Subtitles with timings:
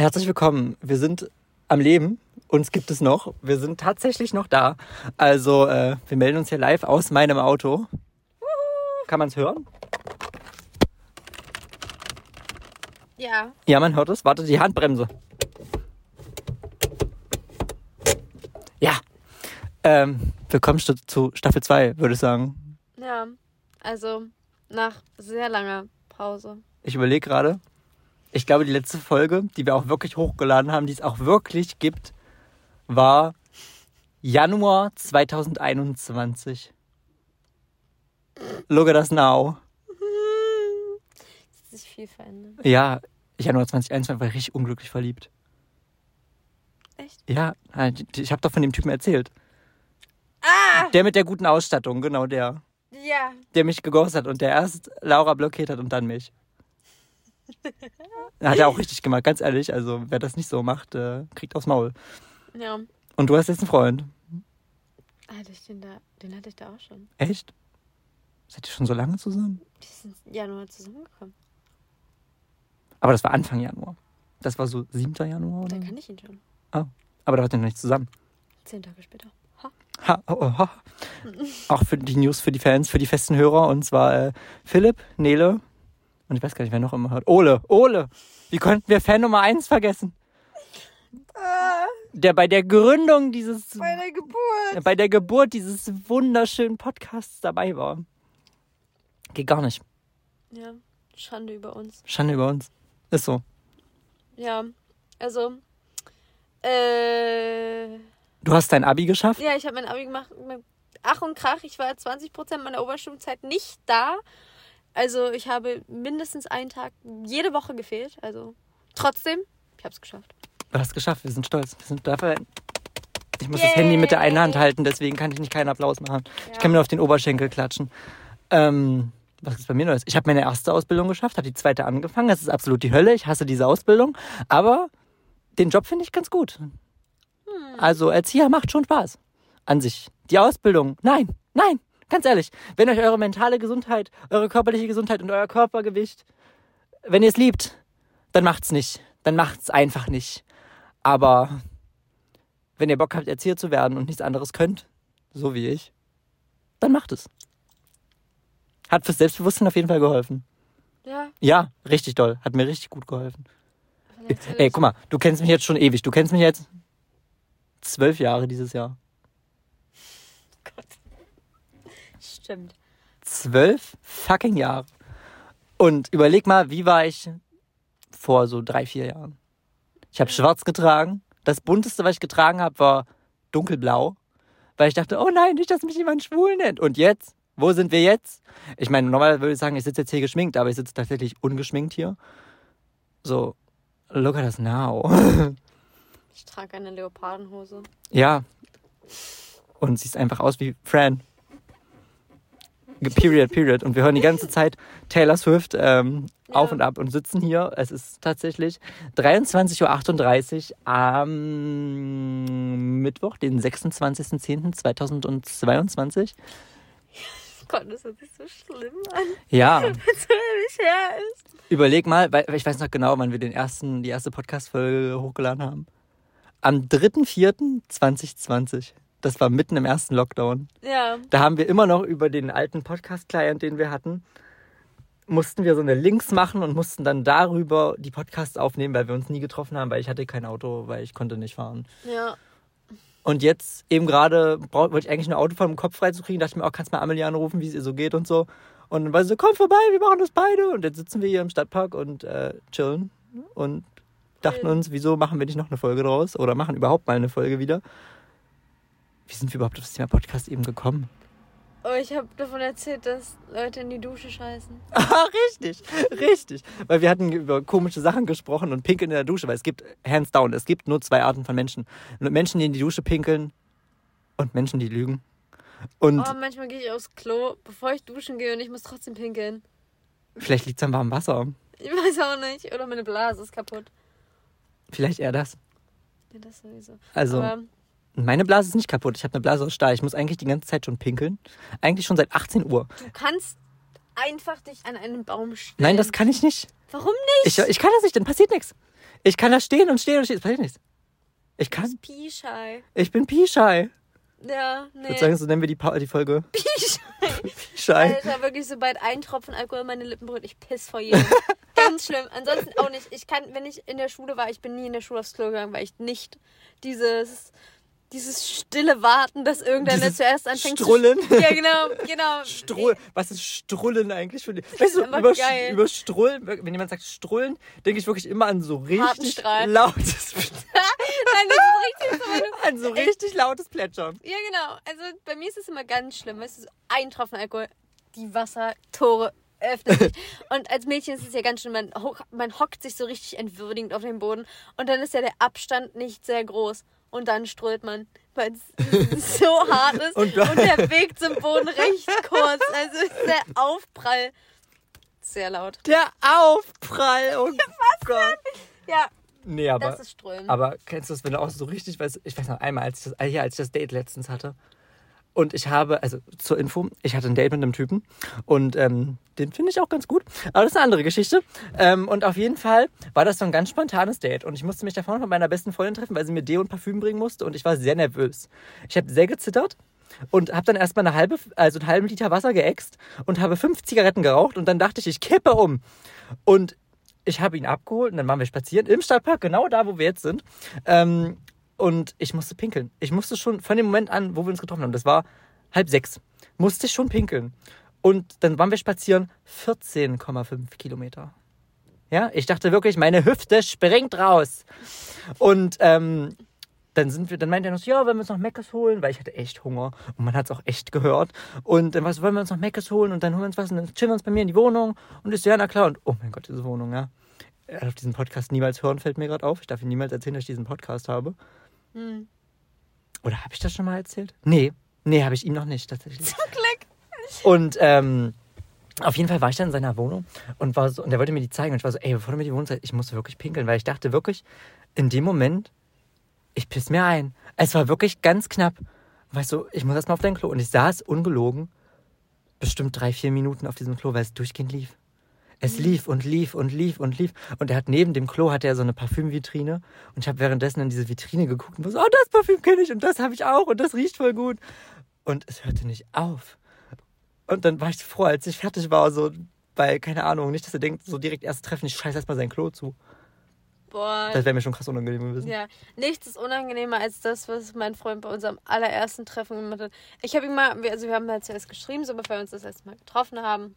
[0.00, 0.76] Herzlich willkommen.
[0.80, 1.28] Wir sind
[1.66, 2.20] am Leben.
[2.46, 3.34] Uns gibt es noch.
[3.42, 4.76] Wir sind tatsächlich noch da.
[5.16, 7.86] Also, äh, wir melden uns hier live aus meinem Auto.
[9.08, 9.66] Kann man es hören?
[13.16, 13.52] Ja.
[13.66, 14.24] Ja, man hört es.
[14.24, 15.08] Warte, die Handbremse.
[18.78, 19.00] Ja.
[19.82, 22.78] Ähm, willkommen zu Staffel 2, würde ich sagen.
[23.00, 23.26] Ja.
[23.80, 24.26] Also
[24.68, 26.58] nach sehr langer Pause.
[26.84, 27.58] Ich überlege gerade.
[28.32, 31.78] Ich glaube, die letzte Folge, die wir auch wirklich hochgeladen haben, die es auch wirklich
[31.78, 32.12] gibt,
[32.86, 33.34] war
[34.20, 36.72] Januar 2021.
[38.68, 39.56] Look at us now.
[41.50, 42.64] Es hat sich viel verändert.
[42.64, 43.00] Ja,
[43.38, 45.30] Januar 2021 war ich richtig unglücklich verliebt.
[46.96, 47.22] Echt?
[47.28, 47.54] Ja,
[48.16, 49.30] ich habe doch von dem Typen erzählt.
[50.40, 50.88] Ah!
[50.92, 52.62] Der mit der guten Ausstattung, genau der.
[52.90, 53.32] Ja.
[53.54, 56.32] Der mich geghostet hat und der erst Laura blockiert hat und dann mich.
[58.42, 59.72] Hat er auch richtig gemacht, ganz ehrlich.
[59.72, 61.92] Also, wer das nicht so macht, äh, kriegt aufs Maul.
[62.58, 62.78] Ja.
[63.16, 64.04] Und du hast jetzt einen Freund.
[65.28, 67.08] Hatte ich den da, den hatte ich da auch schon.
[67.18, 67.52] Echt?
[68.48, 69.60] Seid ihr schon so lange zusammen?
[69.82, 71.34] Die sind im Januar zusammengekommen.
[73.00, 73.94] Aber das war Anfang Januar.
[74.40, 75.14] Das war so 7.
[75.28, 75.78] Januar oder?
[75.78, 76.40] Da kann ich ihn schon.
[76.70, 78.08] Aber da wart ihr noch nicht zusammen.
[78.64, 79.28] Zehn Tage später.
[79.62, 79.70] Ha.
[80.06, 80.70] Ha, oh, oh, ha.
[81.68, 83.68] Auch für die News, für die Fans, für die festen Hörer.
[83.68, 84.32] Und zwar äh,
[84.64, 85.60] Philipp, Nele
[86.28, 87.26] und ich weiß gar nicht, wer noch immer hört.
[87.26, 88.08] Ole, Ole.
[88.50, 90.12] Wie konnten wir Fan Nummer 1 vergessen?
[92.12, 94.84] Der bei der Gründung dieses, Bei der Geburt.
[94.84, 97.98] bei der Geburt dieses wunderschönen Podcasts dabei war.
[99.34, 99.80] Geht gar nicht.
[100.50, 100.72] Ja.
[101.14, 102.02] Schande über uns.
[102.04, 102.70] Schande über uns.
[103.10, 103.42] Ist so.
[104.36, 104.64] Ja.
[105.18, 105.52] Also.
[106.62, 107.98] Äh.
[108.42, 109.40] Du hast dein Abi geschafft?
[109.40, 110.30] Ja, ich habe mein Abi gemacht
[111.02, 111.62] Ach und Krach.
[111.62, 114.16] Ich war 20% meiner Oberstufenzeit nicht da.
[114.98, 116.92] Also ich habe mindestens einen Tag
[117.24, 118.16] jede Woche gefehlt.
[118.20, 118.54] Also
[118.96, 119.38] trotzdem,
[119.78, 120.34] ich habe es geschafft.
[120.72, 121.22] Du hast es geschafft.
[121.22, 121.76] Wir sind stolz.
[121.78, 122.34] Wir sind dafür.
[123.40, 124.60] Ich muss das Handy mit der einen Hand Yay.
[124.62, 126.24] halten, deswegen kann ich nicht keinen Applaus machen.
[126.48, 126.60] Ich Ja.
[126.60, 127.92] kann mir auf den Oberschenkel klatschen.
[128.50, 130.02] Ähm, was ist bei mir Neues?
[130.06, 132.26] Ich habe meine erste Ausbildung geschafft, habe die zweite angefangen.
[132.26, 133.14] Das ist absolut die Hölle.
[133.14, 134.18] Ich hasse diese Ausbildung.
[134.48, 134.88] Aber
[135.60, 136.58] den Job finde ich ganz gut.
[136.58, 136.72] Hm.
[137.78, 139.20] Also Erzieher macht schon Spaß.
[139.64, 140.08] An sich.
[140.30, 141.78] Die Ausbildung, nein, nein.
[142.08, 146.24] Ganz ehrlich, wenn euch eure mentale Gesundheit, eure körperliche Gesundheit und euer Körpergewicht,
[147.06, 147.76] wenn ihr es liebt,
[148.32, 149.00] dann macht's nicht.
[149.22, 150.44] Dann macht's einfach nicht.
[151.02, 151.60] Aber
[152.78, 154.86] wenn ihr Bock habt, Erzieher zu werden und nichts anderes könnt,
[155.32, 155.92] so wie ich,
[156.80, 157.28] dann macht es.
[158.88, 160.44] Hat fürs Selbstbewusstsein auf jeden Fall geholfen.
[161.04, 161.28] Ja.
[161.40, 162.38] Ja, richtig doll.
[162.40, 163.44] Hat mir richtig gut geholfen.
[164.56, 166.02] Ey, guck mal, du kennst mich jetzt schon ewig.
[166.02, 166.68] Du kennst mich jetzt
[167.80, 168.96] zwölf Jahre dieses Jahr.
[170.64, 170.86] Gott.
[172.48, 172.74] Stimmt.
[173.20, 174.86] Zwölf fucking Jahre.
[175.76, 177.28] Und überleg mal, wie war ich
[178.10, 179.36] vor so drei, vier Jahren?
[180.10, 181.20] Ich habe schwarz getragen.
[181.44, 183.04] Das bunteste, was ich getragen habe, war
[183.52, 184.16] dunkelblau.
[184.78, 186.80] Weil ich dachte, oh nein, nicht, dass mich jemand schwul nennt.
[186.80, 187.34] Und jetzt?
[187.54, 188.42] Wo sind wir jetzt?
[188.78, 191.34] Ich meine, normalerweise würde ich sagen, ich sitze jetzt hier geschminkt, aber ich sitze tatsächlich
[191.42, 192.16] ungeschminkt hier.
[193.24, 193.56] So,
[194.08, 195.02] look at us now.
[196.34, 197.82] Ich trage eine Leopardenhose.
[198.10, 198.44] Ja.
[199.80, 201.20] Und siehst einfach aus wie Fran.
[203.00, 203.82] Period, period.
[203.82, 204.76] Und wir hören die ganze Zeit
[205.08, 206.54] Taylor Swift ähm, Ja.
[206.56, 207.72] auf und ab und sitzen hier.
[207.76, 208.78] Es ist tatsächlich
[209.16, 212.44] 23.38 Uhr am
[213.02, 216.32] Mittwoch, den 26.10.2022.
[217.68, 221.44] Gott, das hört sich so schlimm an, Ja, als wenn ich her ist.
[221.68, 225.62] überleg mal, weil ich weiß noch genau, wann wir den ersten, die erste Podcast-Folge hochgeladen
[225.62, 225.86] haben.
[226.62, 228.92] Am 3.4.2020.
[229.20, 230.68] Das war mitten im ersten Lockdown.
[230.82, 231.16] Ja.
[231.30, 234.22] Da haben wir immer noch über den alten Podcast-Client, den wir hatten,
[235.26, 239.14] mussten wir so eine Links machen und mussten dann darüber die Podcasts aufnehmen, weil wir
[239.14, 241.86] uns nie getroffen haben, weil ich hatte kein Auto, weil ich konnte nicht fahren.
[242.04, 242.36] Ja.
[243.24, 246.64] Und jetzt eben gerade wollte ich eigentlich ein Auto vom Kopf freizukriegen, dachte ich mir
[246.64, 248.46] auch, kannst du mal Amelie anrufen, wie es ihr so geht und so.
[248.88, 250.70] Und dann war sie so, komm vorbei, wir machen das beide.
[250.70, 253.10] Und jetzt sitzen wir hier im Stadtpark und äh, chillen
[253.54, 253.84] und
[254.40, 257.28] dachten uns, wieso machen wir nicht noch eine Folge draus oder machen überhaupt mal eine
[257.28, 257.82] Folge wieder.
[259.28, 261.08] Wie sind wir überhaupt auf das Thema Podcast eben gekommen?
[261.84, 264.80] Oh, ich habe davon erzählt, dass Leute in die Dusche scheißen.
[264.92, 265.80] Ah, richtig,
[266.10, 266.62] richtig.
[266.86, 269.84] Weil wir hatten über komische Sachen gesprochen und pinkeln in der Dusche, weil es gibt,
[270.06, 271.86] hands down, es gibt nur zwei Arten von Menschen.
[272.18, 273.52] Menschen, die in die Dusche pinkeln
[274.36, 275.22] und Menschen, die lügen.
[276.00, 279.14] Und Oh, manchmal gehe ich aufs Klo, bevor ich duschen gehe und ich muss trotzdem
[279.14, 279.62] pinkeln.
[280.36, 281.46] vielleicht liegt es am warmen Wasser.
[281.78, 282.74] Ich weiß auch nicht.
[282.74, 283.84] Oder meine Blase ist kaputt.
[284.90, 285.56] Vielleicht eher das.
[286.32, 286.98] Ja, das sowieso.
[287.14, 287.62] Also, Aber
[288.24, 289.16] meine Blase ist nicht kaputt.
[289.16, 289.94] Ich habe eine Blase aus Stahl.
[289.94, 291.38] Ich muss eigentlich die ganze Zeit schon pinkeln.
[291.80, 292.88] Eigentlich schon seit 18 Uhr.
[292.98, 293.56] du kannst
[294.14, 295.76] einfach dich an einen Baum stellen.
[295.78, 296.68] Nein, das kann ich nicht.
[296.90, 297.12] Warum
[297.44, 297.68] Ich, nicht?
[297.68, 298.74] ich kann das nicht, dann passiert nichts.
[299.22, 300.36] Ich kann da stehen und stehen und stehen.
[300.36, 300.78] Es passiert nichts.
[301.56, 301.84] Ich Du kann.
[301.84, 302.82] bist Pie-shy.
[302.94, 303.90] Ich bin Pischei.
[304.48, 305.08] Ja, Ich nee.
[305.08, 306.44] würde sagen, so nennen wir die, Pa- die Folge.
[306.52, 307.00] Pie-shy.
[307.72, 308.14] Pischei.
[308.16, 311.24] Alter, wirklich, sobald ein Tropfen Alkohol in meine Lippen berührt, ich piss vor jedem.
[311.74, 312.26] Ganz schlimm.
[312.32, 313.06] Ansonsten auch nicht.
[313.10, 315.32] Ich kann, wenn ich in der Schule war, ich bin nie in der Schule aufs
[315.32, 316.38] Klo gegangen, weil ich nicht
[316.84, 317.52] dieses,
[318.12, 321.20] dieses stille Warten, dass irgendeiner Dieses zuerst anfängt Strullen.
[321.20, 321.34] zu...
[321.38, 322.44] Ja, genau, genau.
[322.44, 322.96] Strull.
[323.14, 324.62] Was ist Strullen eigentlich für die?
[324.78, 325.72] Weißt du, über, geil.
[325.72, 331.48] über Strullen, wenn jemand sagt Strullen, denke ich wirklich immer an so richtig lautes, Nein,
[331.48, 332.44] das ist richtig so, wenn du...
[332.68, 334.18] an so richtig lautes Plätschern.
[334.22, 334.78] Ja, genau.
[334.88, 336.40] Also bei mir ist es immer ganz schlimm.
[336.40, 337.68] Weißt du, so ein Tropfen Alkohol,
[338.16, 340.12] die Wassertore öffnen sich.
[340.50, 341.92] Und als Mädchen ist es ja ganz schlimm, man,
[342.30, 344.46] man hockt sich so richtig entwürdigend auf den Boden
[344.76, 346.84] und dann ist ja der Abstand nicht sehr groß.
[347.10, 351.68] Und dann strölt man, weil es so hart ist Und und, der Weg zum Boden
[351.68, 352.62] recht kurz.
[352.72, 354.32] Also ist der Aufprall
[355.20, 355.78] sehr laut.
[355.86, 357.36] Der Aufprall.
[357.38, 357.50] Oh
[358.04, 358.38] Gott.
[358.86, 359.06] Ja,
[359.44, 360.48] Nee, aber, das ist Strömen.
[360.50, 363.06] aber kennst du das, wenn du auch so richtig, weißt, ich weiß noch einmal, als
[363.06, 364.54] ich das, hier, als ich das Date letztens hatte.
[365.38, 368.02] Und ich habe, also zur Info, ich hatte ein Date mit einem Typen
[368.44, 370.24] und ähm, den finde ich auch ganz gut.
[370.52, 371.42] Aber das ist eine andere Geschichte.
[371.78, 374.44] Ähm, und auf jeden Fall war das so ein ganz spontanes Date.
[374.44, 376.66] Und ich musste mich davon mit meiner besten Freundin treffen, weil sie mir Deo und
[376.66, 377.44] Parfüm bringen musste.
[377.44, 378.48] Und ich war sehr nervös.
[378.88, 379.76] Ich habe sehr gezittert
[380.32, 383.84] und habe dann erstmal eine halbe, also einen halben Liter Wasser geäxt und habe fünf
[383.84, 384.58] Zigaretten geraucht.
[384.58, 385.82] Und dann dachte ich, ich kippe um.
[386.44, 386.76] Und
[387.24, 390.06] ich habe ihn abgeholt und dann waren wir spazieren im Stadtpark, genau da, wo wir
[390.06, 390.42] jetzt sind.
[390.84, 391.36] Ähm,
[391.78, 392.90] und ich musste pinkeln.
[393.00, 395.24] Ich musste schon von dem Moment an, wo wir uns getroffen haben, das war
[395.74, 396.20] halb sechs,
[396.58, 397.54] musste ich schon pinkeln.
[398.02, 399.30] Und dann waren wir spazieren
[399.64, 401.34] 14,5 Kilometer.
[402.10, 404.64] Ja, ich dachte wirklich, meine Hüfte springt raus.
[405.38, 406.36] Und ähm,
[406.94, 409.10] dann sind wir, dann meinte er noch ja, wollen wir uns noch Meckes holen, weil
[409.10, 411.30] ich hatte echt Hunger und man hat es auch echt gehört.
[411.62, 413.56] Und dann war so, wollen wir uns noch Meckes holen und dann holen wir uns
[413.56, 415.68] was und dann chillen wir uns bei mir in die Wohnung und so, ja, na
[415.68, 415.86] klar.
[415.86, 417.10] Und oh mein Gott, diese Wohnung, ja.
[417.68, 419.60] Er darf diesen Podcast niemals hören, fällt mir gerade auf.
[419.60, 421.34] Ich darf ihm niemals erzählen, dass ich diesen Podcast habe.
[421.98, 422.28] Hm.
[423.24, 424.32] Oder habe ich das schon mal erzählt?
[424.44, 424.72] Nee,
[425.04, 426.24] nee, habe ich ihm noch nicht tatsächlich.
[426.28, 427.44] Zum Glück.
[427.44, 428.34] Und ähm,
[429.00, 430.24] auf jeden Fall war ich dann in seiner Wohnung
[430.58, 431.72] und war so, und er wollte mir die zeigen.
[431.72, 433.66] Und ich war so, ey, bevor du mir die Wohnung zeigst, ich musste wirklich pinkeln,
[433.66, 434.44] weil ich dachte wirklich,
[434.94, 435.72] in dem Moment,
[436.54, 437.34] ich piss mir ein.
[437.56, 438.74] Es war wirklich ganz knapp.
[439.32, 440.48] Weißt du, ich muss erstmal auf dein Klo.
[440.48, 441.68] Und ich saß ungelogen
[442.60, 444.96] bestimmt drei, vier Minuten auf diesem Klo, weil es durchgehend lief.
[445.60, 447.32] Es lief und lief und lief und lief.
[447.58, 449.80] Und er hat neben dem Klo hat er so eine Parfümvitrine.
[450.14, 452.82] Und ich habe währenddessen in diese Vitrine geguckt und war so, oh, das Parfüm kenne
[452.82, 454.58] ich und das habe ich auch und das riecht voll gut.
[455.24, 456.58] Und es hörte nicht auf.
[457.48, 459.32] Und dann war ich froh, als ich fertig war, so,
[459.74, 462.48] weil, keine Ahnung, nicht, dass er denkt, so direkt erst treffen, ich scheiß erstmal sein
[462.48, 462.94] Klo zu.
[463.90, 464.30] Boah.
[464.32, 465.48] Das wäre mir schon krass unangenehm gewesen.
[465.48, 465.66] Ja,
[465.96, 469.92] nichts ist unangenehmer als das, was mein Freund bei unserem allerersten Treffen gemacht hat.
[470.22, 472.64] Ich habe ihm mal, also wir haben ja zuerst geschrieben, so bevor wir uns das
[472.64, 473.74] erste Mal getroffen haben,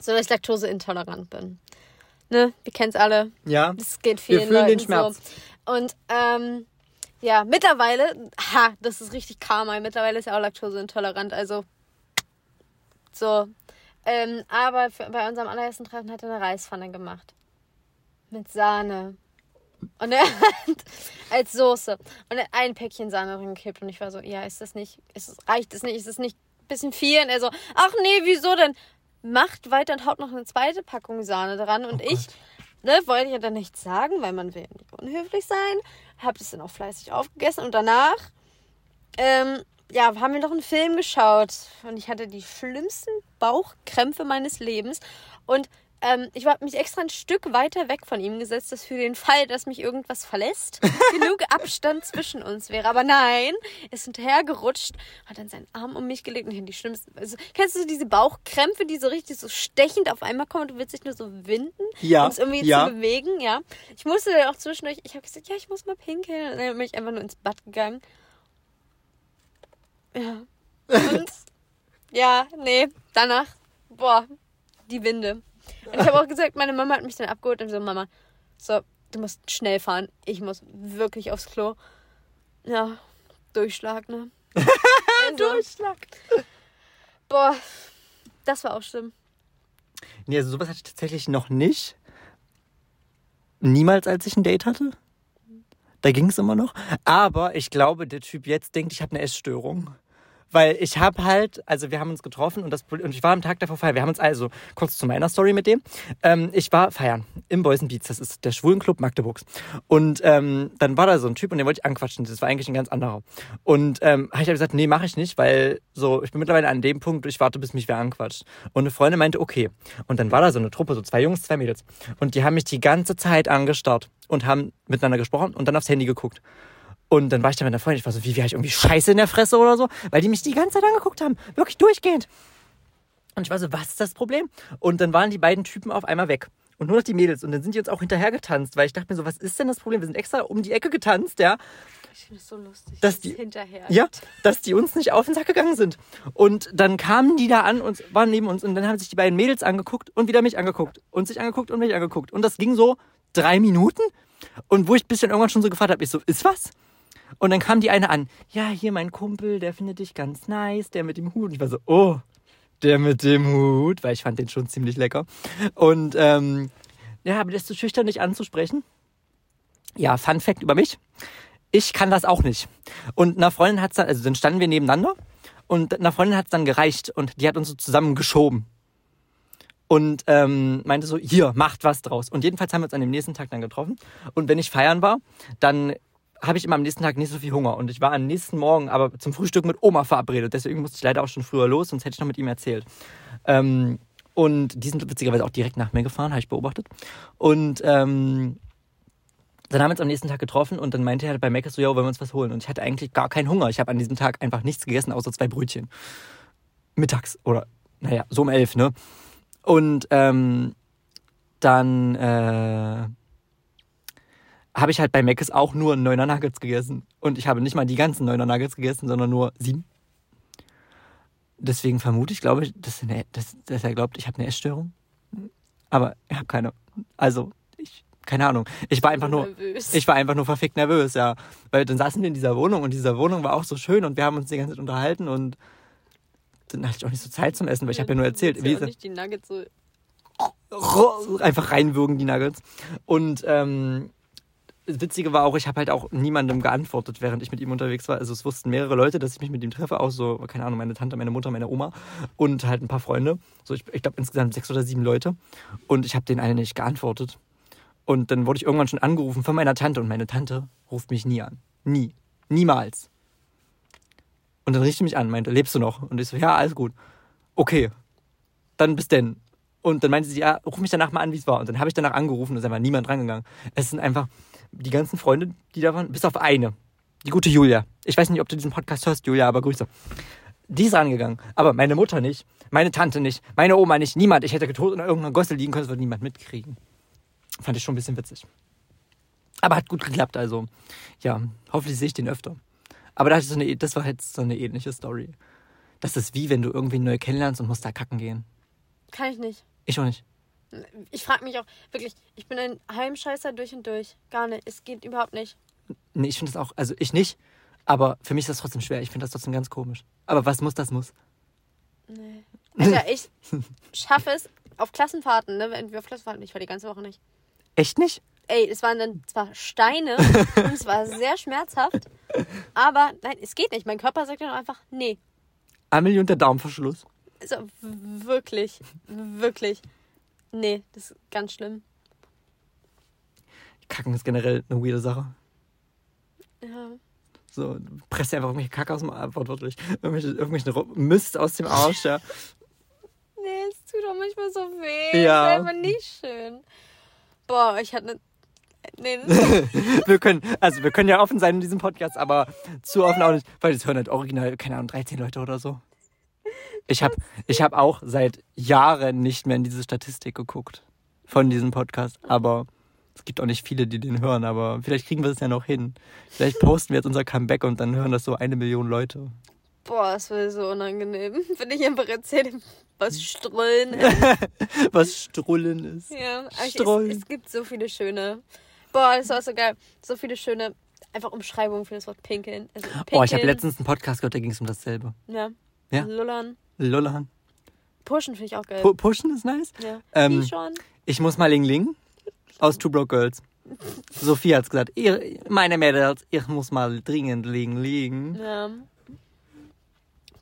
[0.00, 1.58] so dass ich laktoseintolerant bin.
[2.30, 3.30] Ne, wir kennen es alle.
[3.44, 3.72] Ja.
[3.74, 5.20] Das geht Wir vielen fühlen den Leuten Schmerz.
[5.66, 5.72] so.
[5.72, 6.66] Und ähm,
[7.20, 9.78] ja, mittlerweile, ha, das ist richtig Karma.
[9.80, 11.64] Mittlerweile ist er auch laktoseintolerant, also
[13.12, 13.46] so.
[14.06, 17.34] Ähm, aber für, bei unserem allerersten Treffen hat er eine Reispfanne gemacht.
[18.30, 19.16] Mit Sahne.
[19.98, 20.84] Und er hat
[21.30, 21.96] als Soße.
[22.28, 23.80] Und er hat ein Päckchen Sahne drin gekippt.
[23.80, 26.18] Und ich war so, ja, ist das nicht, ist das, reicht das nicht, ist das
[26.18, 27.22] nicht ein bisschen viel?
[27.22, 28.74] Und er so, ach nee, wieso denn?
[29.26, 31.84] Macht weiter und haut noch eine zweite Packung Sahne dran.
[31.86, 32.26] Und Oh ich,
[32.82, 35.76] ne, wollte ja dann nichts sagen, weil man will ja nicht unhöflich sein.
[36.18, 37.64] Hab das dann auch fleißig aufgegessen.
[37.64, 38.16] Und danach,
[39.16, 41.54] ähm, ja, haben wir noch einen Film geschaut.
[41.84, 45.00] Und ich hatte die schlimmsten Bauchkrämpfe meines Lebens.
[45.46, 45.70] Und
[46.04, 49.14] ähm, ich habe mich extra ein Stück weiter weg von ihm gesetzt, dass für den
[49.14, 50.80] Fall, dass mich irgendwas verlässt,
[51.18, 52.88] genug Abstand zwischen uns wäre.
[52.88, 54.92] Aber nein, er ist hinterhergerutscht,
[55.24, 57.16] hat dann seinen Arm um mich gelegt und die schlimmsten.
[57.18, 60.78] Also, kennst du diese Bauchkrämpfe, die so richtig so stechend auf einmal kommen und du
[60.78, 62.86] willst dich nur so winden, Ja, um es irgendwie ja.
[62.86, 63.40] zu bewegen?
[63.40, 63.60] Ja.
[63.96, 66.52] Ich musste dann auch zwischendurch, ich habe gesagt, ja, ich muss mal pinkeln.
[66.52, 68.02] Und dann bin ich einfach nur ins Bad gegangen.
[70.14, 70.42] Ja.
[70.88, 71.30] Und
[72.10, 73.46] ja, nee, danach,
[73.88, 74.26] boah,
[74.90, 75.42] die Winde.
[75.86, 78.06] Und ich habe auch gesagt, meine Mama hat mich dann abgeholt und so, Mama,
[78.56, 78.80] so,
[79.12, 80.08] du musst schnell fahren.
[80.24, 81.74] Ich muss wirklich aufs Klo.
[82.64, 82.98] Ja,
[83.52, 84.30] Durchschlag, ne?
[85.26, 85.96] Also, Durchschlag.
[87.28, 87.54] boah,
[88.44, 89.12] das war auch schlimm.
[90.26, 91.96] Nee, also sowas hatte ich tatsächlich noch nicht.
[93.60, 94.90] Niemals, als ich ein Date hatte.
[96.02, 96.74] Da ging es immer noch.
[97.04, 99.94] Aber ich glaube, der Typ jetzt denkt, ich habe eine Essstörung.
[100.50, 103.42] Weil ich habe halt, also wir haben uns getroffen und, das, und ich war am
[103.42, 103.94] Tag davor feiern.
[103.94, 105.82] Wir haben uns also, kurz zu meiner Story mit dem,
[106.22, 109.44] ähm, ich war feiern im Boys Beats, das ist der Schwulenclub Magdeburgs.
[109.88, 112.48] Und ähm, dann war da so ein Typ und den wollte ich anquatschen, das war
[112.48, 113.22] eigentlich ein ganz anderer.
[113.64, 116.68] Und ähm, habe ich halt gesagt, nee, mache ich nicht, weil so, ich bin mittlerweile
[116.68, 118.44] an dem Punkt, ich warte, bis mich wer anquatscht.
[118.72, 119.70] Und eine Freundin meinte, okay.
[120.06, 121.84] Und dann war da so eine Truppe, so zwei Jungs, zwei Mädels.
[122.20, 125.88] Und die haben mich die ganze Zeit angestarrt und haben miteinander gesprochen und dann aufs
[125.88, 126.40] Handy geguckt.
[127.08, 128.70] Und dann war ich da mit einer Freundin, ich war so, wie, wie, ich irgendwie
[128.70, 131.36] Scheiße in der Fresse oder so, weil die mich die ganze Zeit angeguckt haben.
[131.54, 132.28] Wirklich durchgehend.
[133.36, 134.48] Und ich war so, was ist das Problem?
[134.80, 136.48] Und dann waren die beiden Typen auf einmal weg.
[136.78, 137.44] Und nur noch die Mädels.
[137.44, 139.58] Und dann sind die uns auch hinterher getanzt, weil ich dachte mir so, was ist
[139.58, 140.00] denn das Problem?
[140.00, 141.56] Wir sind extra um die Ecke getanzt, ja.
[142.12, 143.00] Ich finde es so lustig.
[143.00, 143.84] Dass die- hinterher.
[143.88, 144.08] Ja,
[144.42, 145.98] dass die uns nicht auf den Sack gegangen sind.
[146.32, 149.16] Und dann kamen die da an und waren neben uns und dann haben sich die
[149.16, 152.32] beiden Mädels angeguckt und wieder mich angeguckt und sich angeguckt und mich angeguckt.
[152.32, 152.96] Und das ging so
[153.32, 154.02] drei Minuten.
[154.68, 156.70] Und wo ich ein bisschen irgendwann schon so gefragt habe, ich so, ist was?
[157.38, 160.90] Und dann kam die eine an, ja, hier mein Kumpel, der findet dich ganz nice,
[160.90, 161.46] der mit dem Hut.
[161.46, 162.18] Und ich war so, oh,
[162.82, 165.26] der mit dem Hut, weil ich fand den schon ziemlich lecker.
[165.74, 166.70] Und ähm,
[167.24, 168.84] ja, aber der ist zu schüchtern, dich anzusprechen.
[169.96, 170.98] Ja, Fun Fact über mich.
[171.70, 172.68] Ich kann das auch nicht.
[173.14, 175.14] Und einer Freundin hat's dann, also dann standen wir nebeneinander
[175.66, 178.66] und einer Freundin hat's dann gereicht und die hat uns so zusammen geschoben.
[179.86, 182.28] Und ähm, meinte so, hier, macht was draus.
[182.28, 183.96] Und jedenfalls haben wir uns an dem nächsten Tag dann getroffen.
[184.34, 185.18] Und wenn ich feiern war,
[185.60, 185.94] dann
[186.46, 187.76] habe ich immer am nächsten Tag nicht so viel Hunger.
[187.76, 190.52] Und ich war am nächsten Morgen aber zum Frühstück mit Oma verabredet.
[190.52, 192.84] Deswegen musste ich leider auch schon früher los, sonst hätte ich noch mit ihm erzählt.
[193.46, 193.98] Ähm,
[194.34, 196.88] und die sind witzigerweise auch direkt nach mir gefahren, habe ich beobachtet.
[197.38, 198.58] Und ähm,
[199.68, 201.80] dann haben wir uns am nächsten Tag getroffen und dann meinte er bei Mac so,
[201.80, 202.52] ja, wollen wir uns was holen?
[202.52, 203.68] Und ich hatte eigentlich gar keinen Hunger.
[203.68, 205.88] Ich habe an diesem Tag einfach nichts gegessen, außer zwei Brötchen.
[206.96, 207.66] Mittags oder,
[208.00, 208.92] naja, so um elf, ne?
[209.62, 210.74] Und ähm,
[211.60, 213.08] dann äh,
[214.74, 217.06] habe ich halt bei Mc's auch nur neuner Nuggets gegessen.
[217.20, 219.84] Und ich habe nicht mal die ganzen neuner Nuggets gegessen, sondern nur sieben.
[221.58, 224.92] Deswegen vermute ich, glaube ich, dass, er- dass, dass er glaubt, ich habe eine Essstörung.
[225.90, 226.72] Aber ich habe keine.
[227.16, 228.68] Also, ich, keine Ahnung.
[228.88, 229.46] Ich war einfach nur.
[229.46, 229.94] Nervös.
[229.94, 231.36] Ich war einfach nur verfickt nervös, ja.
[231.70, 234.16] Weil dann saßen wir in dieser Wohnung und diese Wohnung war auch so schön und
[234.16, 235.56] wir haben uns die ganze Zeit unterhalten und
[236.68, 238.62] dann hatte ich auch nicht so Zeit zum Essen, weil ich habe ja nur erzählt,
[238.64, 241.38] wie ja nicht die Nuggets so.
[241.38, 242.60] einfach reinwürgen die Nuggets.
[243.06, 244.10] Und ähm,
[244.86, 248.06] das Witzige war auch, ich habe halt auch niemandem geantwortet, während ich mit ihm unterwegs
[248.08, 248.18] war.
[248.18, 250.78] Also es wussten mehrere Leute, dass ich mich mit ihm treffe, auch so, keine Ahnung,
[250.78, 251.92] meine Tante, meine Mutter, meine Oma
[252.36, 253.38] und halt ein paar Freunde.
[253.64, 255.36] So, ich, ich glaube insgesamt sechs oder sieben Leute.
[255.86, 257.38] Und ich habe denen alle nicht geantwortet.
[258.04, 261.24] Und dann wurde ich irgendwann schon angerufen von meiner Tante und meine Tante ruft mich
[261.24, 261.58] nie an.
[261.84, 262.14] Nie.
[262.50, 263.08] Niemals.
[264.66, 266.02] Und dann rief sie mich an, meinte, lebst du noch?
[266.02, 266.92] Und ich so, ja, alles gut.
[267.54, 267.90] Okay.
[268.76, 269.36] Dann bis denn.
[269.80, 271.60] Und dann meinte sie, ja, ruf mich danach mal an, wie es war.
[271.60, 273.44] Und dann habe ich danach angerufen und ist einfach niemand rangegangen.
[273.74, 274.28] Es sind einfach
[274.74, 276.74] die ganzen Freunde, die da waren, bis auf eine.
[277.24, 277.86] Die gute Julia.
[278.04, 279.86] Ich weiß nicht, ob du diesen Podcast hörst, Julia, aber Grüße.
[280.68, 281.38] Die ist rangegangen.
[281.54, 284.44] Aber meine Mutter nicht, meine Tante nicht, meine Oma nicht, niemand.
[284.44, 286.76] Ich hätte tot in irgendeiner Gosse liegen können, das würde niemand mitkriegen.
[287.60, 288.46] Fand ich schon ein bisschen witzig.
[289.60, 290.66] Aber hat gut geklappt, also.
[291.20, 291.40] Ja,
[291.72, 292.56] hoffentlich sehe ich den öfter.
[293.14, 295.30] Aber das, so eine, das war jetzt so eine ähnliche Story.
[296.00, 298.44] Das ist wie, wenn du irgendwie neu kennenlernst und musst da kacken gehen.
[299.10, 299.64] Kann ich nicht.
[299.86, 300.24] Ich auch nicht.
[301.10, 304.16] Ich frage mich auch, wirklich, ich bin ein Heimscheißer durch und durch.
[304.30, 304.62] Gar nicht.
[304.66, 305.56] Es geht überhaupt nicht.
[306.14, 307.38] Nee, ich finde das auch, also ich nicht,
[307.84, 309.02] aber für mich ist das trotzdem schwer.
[309.02, 310.04] Ich finde das trotzdem ganz komisch.
[310.26, 311.12] Aber was muss, das muss.
[312.08, 312.44] Nee.
[312.78, 313.30] Alter, ich
[313.92, 315.70] schaffe es auf Klassenfahrten, ne?
[315.70, 317.20] Wenn wir auf Klassenfahrten, ich war die ganze Woche nicht.
[317.76, 318.22] Echt nicht?
[318.46, 320.16] Ey, es waren dann zwar Steine
[320.56, 322.08] und es war sehr schmerzhaft,
[322.74, 323.86] aber nein, es geht nicht.
[323.86, 325.18] Mein Körper sagt dann einfach, nee.
[325.90, 327.06] Amelie und der Darmverschluss.
[327.40, 329.80] Also wirklich, wirklich.
[330.54, 331.82] Nee, das ist ganz schlimm.
[333.88, 335.26] Kacken ist generell eine weirde Sache.
[336.62, 336.90] Ja.
[337.50, 339.76] So, presst einfach irgendwelche Kacke aus dem Arsch, wortwörtlich.
[340.00, 342.20] Irgendwelche, irgendwelche Mist aus dem Arsch, ja.
[343.42, 345.22] Nee, es tut auch manchmal so weh.
[345.22, 345.54] Ja.
[345.54, 346.60] Ist einfach nicht schön.
[347.48, 348.20] Boah, ich hatte eine.
[348.96, 349.36] Nee, das
[350.06, 352.46] Wir können, also wir können ja offen sein in diesem Podcast, aber
[352.82, 355.80] zu offen auch nicht, weil das hören halt original, keine Ahnung, 13 Leute oder so.
[356.86, 357.14] Ich habe
[357.46, 360.82] ich hab auch seit Jahren nicht mehr in diese Statistik geguckt
[361.24, 362.66] von diesem Podcast, aber
[363.14, 365.64] es gibt auch nicht viele, die den hören, aber vielleicht kriegen wir es ja noch
[365.64, 365.94] hin.
[366.28, 369.30] Vielleicht posten wir jetzt unser Comeback und dann hören das so eine Million Leute.
[369.84, 371.34] Boah, das wäre so unangenehm.
[371.58, 372.52] Wenn ich einfach erzähle,
[372.98, 374.16] was Strollen ist.
[374.92, 376.10] Was Strullen ist.
[376.10, 377.10] Ja, Strollen.
[377.10, 378.42] es, es gibt so viele schöne.
[378.92, 379.74] Boah, das war so geil.
[380.04, 380.74] So viele schöne
[381.12, 382.68] einfach Umschreibungen für das Wort pinkeln.
[382.74, 385.14] Also pinkeln Oh, ich habe letztens einen Podcast gehört, da ging es um dasselbe.
[385.26, 385.50] Ja.
[385.90, 386.04] Ja.
[386.04, 386.56] Lullern.
[386.78, 387.28] Lollan.
[388.04, 388.82] Pushen finde ich auch geil.
[388.82, 389.72] Pu pushen ist nice.
[389.82, 390.00] ja.
[390.12, 390.74] Ähm, Wie schon?
[391.06, 391.96] Ich muss mal Ling Ling
[392.58, 393.42] aus Two Broke Girls.
[394.12, 394.92] Sophie hat's gesagt.
[394.94, 398.36] Ihr, meine Mädels, ich muss mal dringend Ling Ling.
[398.36, 398.70] Ja.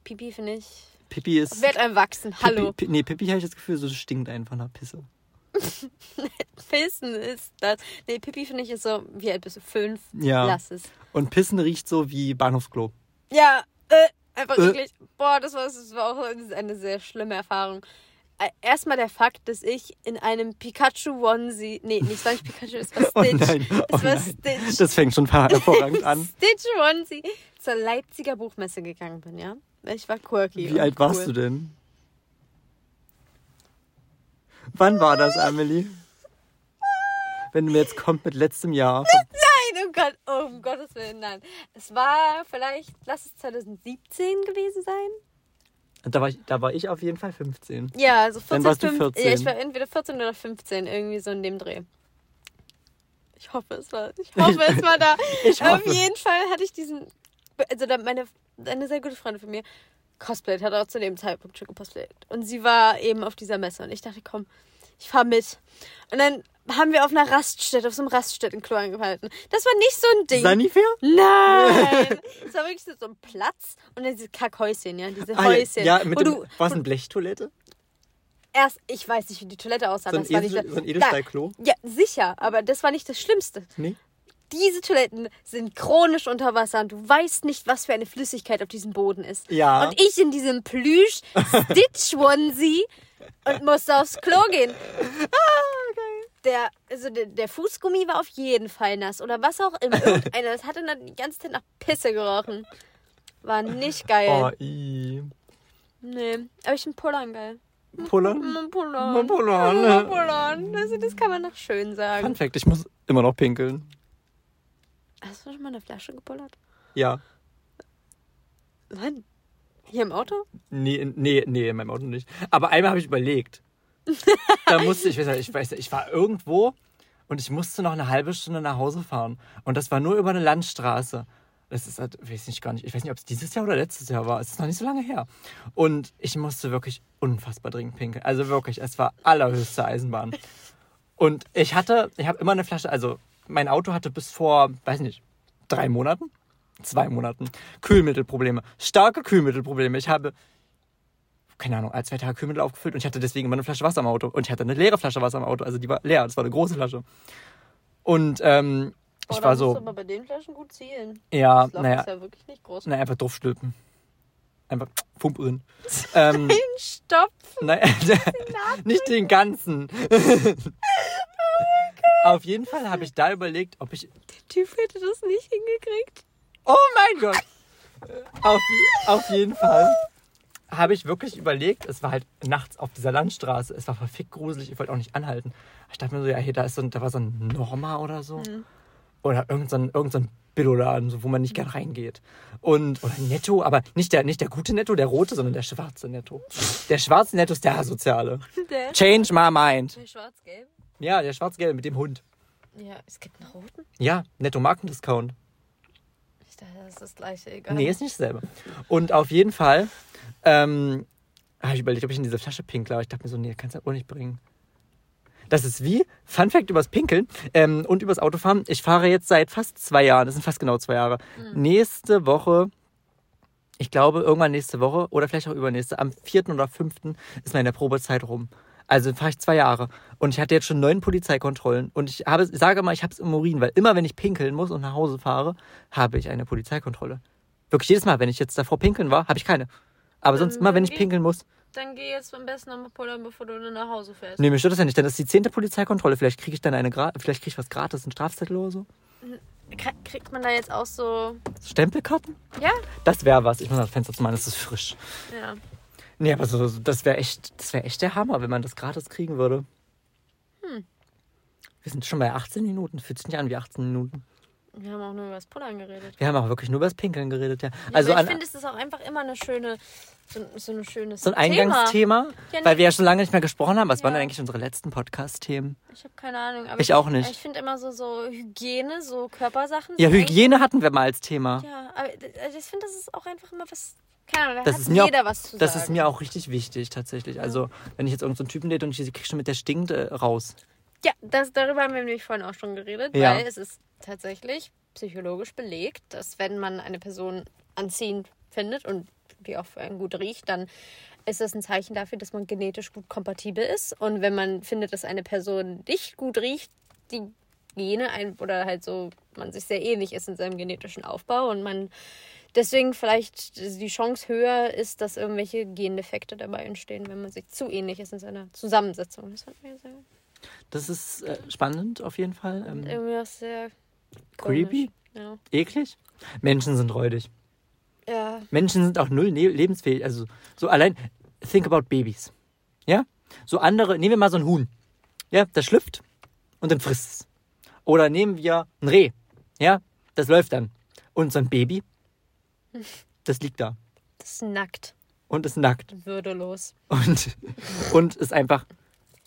[0.04, 0.66] Pipi finde ich.
[1.08, 1.62] Pipi ist.
[1.62, 2.34] Wird einem wachsen.
[2.42, 2.72] Hallo.
[2.72, 5.04] Pipi, nee, Pipi habe ich das Gefühl, so stinkt einfach nach Pisse.
[6.70, 7.78] Pissen ist das.
[8.08, 9.60] Nee, Pipi finde ich ist so, wie alt bist du?
[9.60, 10.00] Fünf?
[10.14, 10.46] Ja.
[10.46, 10.84] Lass es.
[11.12, 12.90] Und Pissen riecht so wie Bahnhofsklo.
[13.30, 14.62] Ja, äh, einfach Äh.
[14.62, 14.90] wirklich.
[15.16, 17.84] Boah, das war, das war auch eine sehr schlimme Erfahrung.
[18.38, 22.76] Äh, Erstmal der Fakt, dass ich in einem Pikachu Onesie, nee, nicht war nicht Pikachu,
[22.78, 23.40] es war Oh Stitch.
[23.46, 24.18] nein, oh es war.
[24.18, 24.76] Stitch.
[24.78, 26.28] Das fängt schon hervorragend an.
[26.38, 27.22] Stitch Onesie
[27.58, 29.56] zur Leipziger Buchmesse gegangen bin, ja.
[29.84, 30.72] Ich war quirky.
[30.74, 31.32] Wie alt warst cool.
[31.34, 31.70] du denn?
[34.74, 35.86] Wann war das, Amelie?
[37.52, 39.04] Wenn du mir jetzt kommt mit letztem Jahr.
[39.92, 41.40] Gott, oh, um Gottes Willen, nein.
[41.74, 45.10] Es war vielleicht, lass es 2017 gewesen sein.
[46.04, 47.92] Da war ich, da war ich auf jeden Fall 15.
[47.96, 49.40] Ja, also 14, Dann warst du 15 Ja, 14.
[49.40, 51.82] ich war entweder 14 oder 15, irgendwie so in dem Dreh.
[53.36, 55.16] Ich hoffe, es war, ich hoffe, es war da.
[55.44, 57.06] Ich Auf jeden Fall hatte ich diesen,
[57.70, 58.24] also meine,
[58.64, 59.62] eine sehr gute Freundin von mir,
[60.18, 62.14] cosplayt, hat auch zu dem Zeitpunkt schon gecosplayt.
[62.28, 64.46] Und sie war eben auf dieser Messe und ich dachte, komm,
[64.98, 65.58] ich fahr mit.
[66.10, 69.28] Und dann haben wir auf einer Raststätte, auf so einem Raststättenklo angehalten.
[69.50, 70.42] Das war nicht so ein Ding.
[70.42, 70.82] Sanifair?
[71.00, 72.20] Nein!
[72.46, 75.84] Es war wirklich so ein Platz und dann diese Kackhäuschen, ja, diese Ah, Häuschen.
[75.84, 77.50] ja, mit wo dem, war es eine Blechtoilette?
[78.54, 80.10] erst, ich weiß nicht, wie die Toilette aussah.
[80.10, 81.52] So ein, das- so ein Edelstahlklo?
[81.64, 83.66] Ja, sicher, aber das war nicht das Schlimmste.
[83.78, 83.96] Nee?
[84.52, 88.68] Diese Toiletten sind chronisch unter Wasser und du weißt nicht, was für eine Flüssigkeit auf
[88.68, 89.50] diesem Boden ist.
[89.50, 89.88] Ja.
[89.88, 91.22] Und ich in diesem Plüsch
[91.70, 92.84] Stitch Onesie
[93.46, 94.70] und musste aufs Klo gehen.
[96.44, 99.96] Der, also der, der Fußgummi war auf jeden Fall nass oder was auch immer.
[100.06, 102.66] Irgendeiner, das hatte dann die ganze Zeit nach Pisse gerochen.
[103.42, 104.28] War nicht geil.
[104.30, 105.22] Oh, i.
[106.00, 107.60] Nee, aber ich finde Pullern geil.
[108.08, 108.38] Pullern?
[108.38, 109.24] Mm, Pullern.
[109.24, 109.76] Mm, Pullern.
[109.76, 110.76] Mm, Pullern.
[110.76, 112.26] Also das kann man noch schön sagen.
[112.26, 113.88] Fun Fact, ich muss immer noch pinkeln.
[115.20, 116.58] Hast du schon mal eine Flasche gepullert?
[116.94, 117.20] Ja.
[118.88, 119.24] Wann?
[119.84, 120.46] Hier im Auto?
[120.70, 122.28] Nee, nee, nee, in meinem Auto nicht.
[122.50, 123.62] Aber einmal habe ich überlegt.
[124.66, 126.74] Da musste ich, ich weiß, nicht, ich war irgendwo
[127.28, 129.38] und ich musste noch eine halbe Stunde nach Hause fahren.
[129.64, 131.26] Und das war nur über eine Landstraße.
[131.68, 133.76] Das ist halt, weiß ich gar nicht, ich weiß nicht, ob es dieses Jahr oder
[133.76, 134.40] letztes Jahr war.
[134.40, 135.26] Es ist noch nicht so lange her.
[135.74, 138.24] Und ich musste wirklich unfassbar dringend pinkeln.
[138.24, 140.32] Also wirklich, es war allerhöchste Eisenbahn.
[141.16, 143.18] Und ich hatte, ich habe immer eine Flasche, also
[143.48, 145.22] mein Auto hatte bis vor, weiß nicht,
[145.68, 146.30] drei Monaten,
[146.82, 147.48] zwei Monaten
[147.80, 149.96] Kühlmittelprobleme, starke Kühlmittelprobleme.
[149.98, 150.32] Ich habe,
[151.62, 154.00] keine Ahnung, ein, zwei Tage Kühlmittel aufgefüllt und ich hatte deswegen immer eine Flasche Wasser
[154.00, 154.26] im Auto.
[154.28, 156.44] Und ich hatte eine leere Flasche Wasser im Auto, also die war leer, das war
[156.44, 157.02] eine große Flasche.
[158.02, 158.94] Und ähm,
[159.30, 161.20] ich Oh, war so, aber bei den Flaschen gut zielen.
[161.32, 162.86] ja, Das naja, ist ja wirklich nicht groß.
[162.86, 163.72] na, einfach draufstülpen.
[164.68, 165.62] Einfach Pump drin.
[166.14, 167.30] ähm, Stopp!
[167.60, 167.80] Nein,
[168.84, 169.88] nicht den ganzen.
[172.24, 174.02] Auf jeden Fall habe ich da überlegt, ob ich.
[174.02, 176.24] Der Typ hätte das nicht hingekriegt.
[176.64, 177.44] Oh mein Gott!
[178.42, 178.60] Auf,
[179.06, 179.92] auf jeden Fall
[180.72, 184.72] habe ich wirklich überlegt, es war halt nachts auf dieser Landstraße, es war verfickt gruselig,
[184.72, 185.52] ich wollte auch nicht anhalten.
[185.90, 187.98] Ich dachte mir so, ja, hier, da, ist so ein, da war so ein Norma
[187.98, 188.42] oder so.
[189.22, 192.20] Oder irgendein so ein, irgend so ein Billoladen, so, wo man nicht gern reingeht.
[192.60, 196.08] Und, oder Netto, aber nicht der, nicht der gute Netto, der rote, sondern der schwarze
[196.08, 196.42] Netto.
[196.88, 198.40] Der schwarze Netto ist der asoziale.
[198.70, 199.96] Der, Change my mind.
[199.96, 200.68] der schwarz-gelb?
[200.98, 202.22] Ja, der schwarz-gelbe mit dem Hund.
[202.76, 203.84] Ja, es gibt einen roten.
[203.98, 205.34] Ja, Netto Markendiscount.
[206.52, 207.50] Ich dachte, das ist das gleiche.
[207.50, 207.74] Egal.
[207.74, 208.42] Nee, ist nicht dasselbe.
[208.86, 209.88] Und auf jeden Fall
[210.44, 211.06] ähm,
[211.62, 212.94] habe ich überlegt, ob ich in diese Flasche pinkle.
[212.94, 214.38] Aber ich dachte mir so, nee, kannst du auch nicht bringen.
[215.48, 218.64] Das ist wie, Fun Fact übers Pinkeln ähm, und übers Autofahren.
[218.66, 221.16] Ich fahre jetzt seit fast zwei Jahren, das sind fast genau zwei Jahre.
[221.54, 222.68] Nächste Woche,
[223.78, 226.50] ich glaube irgendwann nächste Woche oder vielleicht auch übernächste, am 4.
[226.50, 226.94] oder 5.
[227.44, 228.50] ist meine Probezeit rum.
[228.92, 229.88] Also fahre ich zwei Jahre.
[230.18, 231.90] Und ich hatte jetzt schon neun Polizeikontrollen.
[231.94, 234.16] Und ich habe, ich sage mal, ich habe es im Urin, weil immer wenn ich
[234.16, 235.54] pinkeln muss und nach Hause fahre,
[235.90, 237.20] habe ich eine Polizeikontrolle.
[237.70, 239.66] Wirklich jedes Mal, wenn ich jetzt davor pinkeln war, habe ich keine.
[240.20, 243.46] Aber sonst immer, wenn ich pinkeln muss, Dann geh jetzt am besten nochmal pullern, bevor
[243.46, 244.38] du nach Hause fährst.
[244.38, 244.98] nee, mir stört das ja nicht.
[244.98, 246.18] Dann ist die zehnte Polizeikontrolle.
[246.18, 248.86] Vielleicht kriege ich dann eine, Gra vielleicht kriege ich was gratis, einen Strafzettel oder so.
[249.78, 251.36] Krie- Kriegt man da jetzt auch so.
[251.64, 252.36] Stempelkarten?
[252.60, 252.70] Ja?
[253.04, 253.62] Das wäre was.
[253.62, 254.96] Ich muss das Fenster zu machen, es ist frisch.
[255.32, 255.54] Ja.
[256.18, 259.08] Nee, aber so, das wäre echt, das wäre echt der Hammer, wenn man das gratis
[259.08, 259.64] kriegen würde.
[260.62, 260.84] Hm.
[261.82, 262.98] Wir sind schon bei 18 Minuten.
[262.98, 264.24] Fühlt sich nicht an wie 18 Minuten.
[264.74, 266.18] Wir haben auch nur über das Pullern geredet.
[266.18, 267.68] Wir haben auch wirklich nur über das Pinkeln geredet, ja.
[267.68, 269.76] Ja, also ich finde, es ist auch einfach immer eine schöne.
[270.32, 271.62] So, so eine schöne so ein Thema.
[271.62, 273.88] Eingangsthema, Ja, weil wir ja schon lange nicht mehr gesprochen haben.
[273.88, 274.18] Was waren Ja.
[274.18, 275.76] denn eigentlich unsere letzten Podcast-Themen?
[275.92, 276.66] Ich habe keine Ahnung.
[276.68, 277.30] Aber Ich auch nicht.
[277.30, 279.96] Ich finde immer so, so Hygiene, so Körpersachen.
[279.98, 281.62] Ja, Hygiene hatten wir mal als Thema.
[281.64, 282.08] Ja, aber
[282.44, 283.94] also ich finde, das ist auch einfach immer was.
[284.26, 285.82] Keine Ahnung, da Das hat ist mir jeder auch, was zu Das sagen.
[285.84, 287.40] ist mir auch richtig wichtig, tatsächlich.
[287.40, 289.54] Also, wenn ich jetzt irgendeinen so einen Typen date und ich krieg schon mit der
[289.54, 290.54] stinkt äh, raus.
[291.04, 293.34] Ja, das, darüber haben wir nämlich vorhin auch schon geredet, Ja.
[293.34, 299.08] weil es ist tatsächlich psychologisch belegt, dass wenn man eine Person anziehend findet und
[299.42, 300.66] die auch für einen gut riecht, dann
[301.26, 303.98] ist das ein Zeichen dafür, dass man genetisch gut kompatibel ist.
[304.00, 306.70] Und wenn man findet, dass eine Person nicht gut riecht,
[307.10, 307.22] die
[307.76, 311.62] Gene ein oder halt so, man sich sehr ähnlich ist in seinem genetischen Aufbau und
[311.62, 311.90] man
[312.54, 317.70] deswegen vielleicht die Chance höher ist, dass irgendwelche Gendefekte dabei entstehen, wenn man sich zu
[317.70, 319.30] ähnlich ist in seiner Zusammensetzung.
[319.30, 319.92] Das hat mir sehr
[320.70, 322.66] Das ist äh, spannend auf jeden Fall.
[322.68, 323.70] Ähm, irgendwie auch sehr
[324.36, 324.90] creepy.
[325.14, 325.38] Ja.
[325.50, 325.98] eklig.
[326.40, 327.30] Menschen sind räudig.
[328.12, 328.42] Ja.
[328.50, 330.04] Menschen sind auch null ne lebensfähig.
[330.04, 330.96] Also so allein,
[331.40, 332.32] think about Babys.
[332.86, 333.04] Ja?
[333.46, 334.68] So andere, nehmen wir mal so ein Huhn.
[335.30, 336.02] Ja, das schlüpft
[336.60, 337.28] und dann frisst es.
[337.84, 339.10] Oder nehmen wir ein Reh.
[339.58, 339.80] Ja,
[340.14, 340.70] das läuft dann.
[341.14, 341.82] Und so ein Baby,
[343.24, 343.76] das liegt da
[344.18, 344.94] Das ist nackt,
[345.28, 347.36] und ist nackt würdelos, und,
[347.92, 348.66] und ist einfach,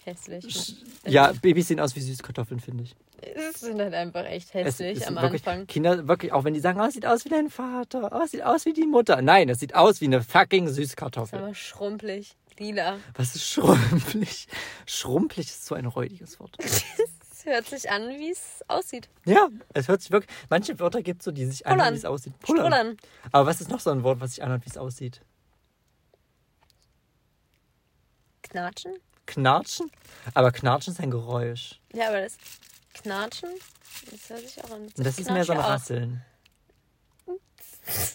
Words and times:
hässlich. 0.04 0.76
ja, 1.06 1.32
Babys 1.32 1.68
sehen 1.68 1.80
aus 1.80 1.96
wie 1.96 2.02
Süßkartoffeln, 2.02 2.60
finde 2.60 2.84
ich. 2.84 2.96
Es 3.22 3.62
sind 3.62 3.80
halt 3.80 3.94
einfach 3.94 4.26
echt 4.26 4.50
Es 4.50 4.54
hässlich 4.54 4.98
ist 4.98 5.08
am 5.08 5.16
wirklich, 5.16 5.46
Anfang. 5.48 5.68
Kinder, 5.68 6.08
wirklich, 6.08 6.32
auch 6.32 6.44
wenn 6.44 6.54
die 6.54 6.60
sagen, 6.60 6.80
oh, 6.80 6.86
es 6.86 6.94
sieht 6.94 7.06
aus 7.06 7.26
wie 7.26 7.30
dein 7.30 7.50
Vater, 7.50 8.10
oh, 8.14 8.24
es 8.24 8.32
sieht 8.32 8.44
aus 8.44 8.66
wie 8.66 8.74
die 8.74 8.86
Mutter. 8.86 9.22
Nein, 9.22 9.50
es 9.50 9.60
sieht 9.60 9.76
aus 9.76 10.02
wie 10.02 10.06
eine 10.06 10.22
fucking 10.22 10.68
Ist 10.68 10.76
Süßkartoffel. 10.76 11.40
aber 11.40 11.54
schrumpelig, 11.56 12.36
lila. 12.58 12.98
Was 13.16 13.36
ist 13.36 13.50
schrumpelig? 13.50 14.48
Schrumpelig 14.86 15.48
ist 15.48 15.66
so 15.66 15.76
ein 15.76 15.86
räudiges 15.86 16.40
Wort. 16.40 16.58
Es 17.48 17.52
hört 17.54 17.68
sich 17.68 17.92
an, 17.92 18.10
wie 18.10 18.32
es 18.32 18.64
aussieht. 18.68 19.08
Ja, 19.26 19.50
es 19.72 19.88
hört 19.88 20.02
sich 20.02 20.10
wirklich. 20.10 20.36
Manche 20.50 20.80
Wörter 20.80 21.04
gibt 21.04 21.22
es 21.22 21.26
so, 21.26 21.32
die 21.32 21.46
sich 21.46 21.64
anhören, 21.68 21.78
Pullern. 21.80 21.94
wie 21.94 21.98
es 22.00 22.06
aussieht. 22.06 22.34
Strullern. 22.42 22.98
Aber 23.32 23.46
was 23.46 23.62
ist 23.62 23.70
noch 23.70 23.80
so 23.80 23.92
ein 23.92 24.02
Wort, 24.02 24.20
was 24.20 24.32
sich 24.34 24.42
anhört, 24.44 24.66
wie 24.66 24.70
es 24.72 24.78
aussieht? 24.80 25.22
Knatschen? 28.42 28.94
Knatschen? 29.28 29.92
Aber 30.34 30.52
Knatschen 30.52 30.94
ist 30.94 31.00
ein 31.00 31.12
Geräusch. 31.12 31.80
Ja, 31.94 32.08
aber 32.10 32.22
das 32.22 32.38
Knatschen, 33.02 33.50
das 34.12 34.30
hört 34.30 34.40
sich 34.48 34.64
auch 34.64 34.72
an. 34.72 34.82
Und 34.84 35.06
das 35.06 35.20
ist 35.20 35.30
mehr 35.32 35.44
so 35.46 35.54
ein. 35.54 35.60
Rasseln. 35.60 36.22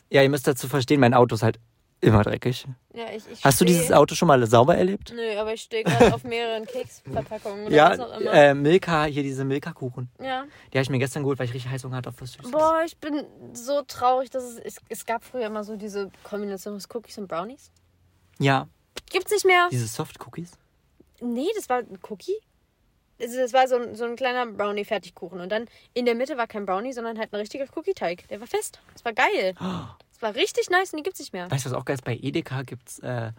Ja, 0.09 0.23
ihr 0.23 0.29
müsst 0.29 0.47
dazu 0.47 0.69
verstehen, 0.69 1.01
mein 1.01 1.15
Auto 1.15 1.35
ist 1.37 1.43
halt 1.43 1.61
immer 2.01 2.23
dreckig. 2.25 2.67
Ja, 2.95 3.05
ich, 3.15 3.23
ich 3.31 3.45
Hast 3.45 3.61
du 3.61 3.65
steh- 3.65 3.73
dieses 3.73 3.93
Auto 3.93 4.15
schon 4.15 4.27
mal 4.27 4.45
sauber 4.47 4.77
erlebt? 4.77 5.13
Nö, 5.15 5.39
aber 5.39 5.53
ich 5.55 5.61
stehe 5.63 5.85
gerade 5.85 6.13
auf 6.15 6.25
mehreren 6.25 6.65
Keksverpackungen 6.67 7.67
oder 7.67 7.75
Ja, 7.77 7.91
was 7.91 8.01
auch 8.01 8.19
immer. 8.19 8.33
äh, 8.33 8.55
Milka, 8.55 9.05
hier 9.05 9.23
diese 9.23 9.45
Milka-Kuchen. 9.45 10.11
ja. 10.19 10.45
Die 10.73 10.79
habe 10.79 10.83
ich 10.83 10.91
mir 10.91 10.99
gestern 10.99 11.23
geholt, 11.23 11.39
weil 11.39 11.47
ich 11.47 11.55
richtig 11.55 11.71
Heißhunger 11.71 11.97
hatte 11.99 12.09
auf 12.09 12.21
was 12.21 12.33
Süßes. 12.33 12.51
Boah, 12.51 12.83
ich 12.85 12.97
bin 12.97 13.25
so 13.53 13.83
traurig, 13.83 14.31
dass 14.31 14.43
es, 14.45 14.59
es. 14.59 14.77
Es 14.89 15.07
gab 15.07 15.23
früher 15.25 15.47
immer 15.47 15.63
so 15.63 15.77
diese 15.77 16.11
Kombination 16.25 16.75
aus 16.75 16.89
Cookies 16.93 17.19
und 17.19 17.29
Brownies. 17.29 17.71
Ja, 18.39 18.67
Gibt's 19.11 19.31
nicht 19.31 19.45
mehr. 19.45 19.69
diese 19.71 19.87
Soft-Cookies. 19.87 20.53
Nee, 21.21 21.49
das 21.55 21.69
war 21.69 21.79
ein 21.79 21.99
Cookie. 22.09 22.35
Das 23.21 23.53
war 23.53 23.69
so 23.69 23.77
ein, 23.77 23.95
so 23.95 24.05
ein 24.05 24.17
kleiner 24.17 24.47
Brownie-Fertigkuchen. 24.47 25.41
Und 25.41 25.53
dann 25.53 25.67
in 25.93 26.07
der 26.07 26.15
Mitte 26.15 26.37
war 26.39 26.47
kein 26.47 26.65
Brownie, 26.65 26.93
sondern 26.93 27.19
halt 27.19 27.33
ein 27.33 27.37
richtiger 27.37 27.67
Cookie-Teig. 27.77 28.27
Der 28.29 28.41
war 28.41 28.47
fest. 28.47 28.81
Das 28.95 29.05
war 29.05 29.13
geil. 29.13 29.55
Das 29.59 30.23
war 30.23 30.35
richtig 30.35 30.71
nice 30.71 30.93
und 30.93 30.99
die 30.99 31.03
gibt's 31.03 31.21
nicht 31.21 31.33
mehr. 31.33 31.51
Weißt 31.51 31.67
du, 31.67 31.71
was 31.71 31.77
auch 31.77 31.85
geil 31.85 31.95
ist? 31.95 32.05
Bei 32.05 32.17
Edeka 32.17 32.63
gibt 32.63 32.89
es 32.89 32.99
äh, 33.01 33.33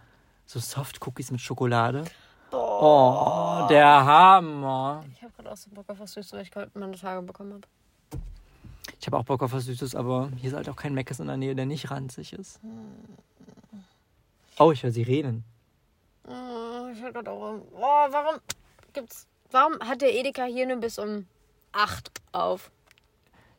so 0.45 0.59
Soft-Cookies 0.59 1.31
mit 1.31 1.41
Schokolade. 1.41 2.05
Oh, 2.51 3.65
der 3.69 4.05
Hammer. 4.05 5.05
Ich 5.13 5.21
habe 5.23 5.31
gerade 5.33 5.51
auch 5.51 5.57
so 5.57 5.69
Bock 5.71 5.89
auf 5.89 5.99
was 5.99 6.13
Süßes, 6.13 6.33
weil 6.33 6.41
ich 6.41 6.51
gerade 6.51 6.69
meine 6.73 6.97
Tage 6.97 7.21
bekommen 7.21 7.53
habe. 7.53 7.67
Ich 8.99 9.07
habe 9.07 9.17
auch 9.17 9.23
Bock 9.23 9.41
auf 9.41 9.53
was 9.53 9.65
Süßes, 9.65 9.95
aber 9.95 10.29
hier 10.37 10.49
ist 10.49 10.55
halt 10.55 10.69
auch 10.69 10.75
kein 10.75 10.93
Meckes 10.93 11.19
in 11.19 11.27
der 11.27 11.37
Nähe, 11.37 11.55
der 11.55 11.65
nicht 11.65 11.89
ranzig 11.89 12.33
ist. 12.33 12.59
Oh, 14.59 14.71
ich 14.71 14.83
höre 14.83 14.91
Sirenen. 14.91 15.43
Oh, 16.27 16.89
ich 16.93 17.01
hab 17.01 17.13
grad 17.13 17.27
auch. 17.27 17.61
Oh, 17.73 17.81
warum 17.81 18.39
gibt's. 18.93 19.27
Warum 19.51 19.79
hat 19.81 20.01
der 20.01 20.13
Edeka 20.13 20.45
hier 20.45 20.65
nur 20.65 20.77
bis 20.77 20.97
um 20.97 21.25
8 21.73 22.09
auf? 22.31 22.71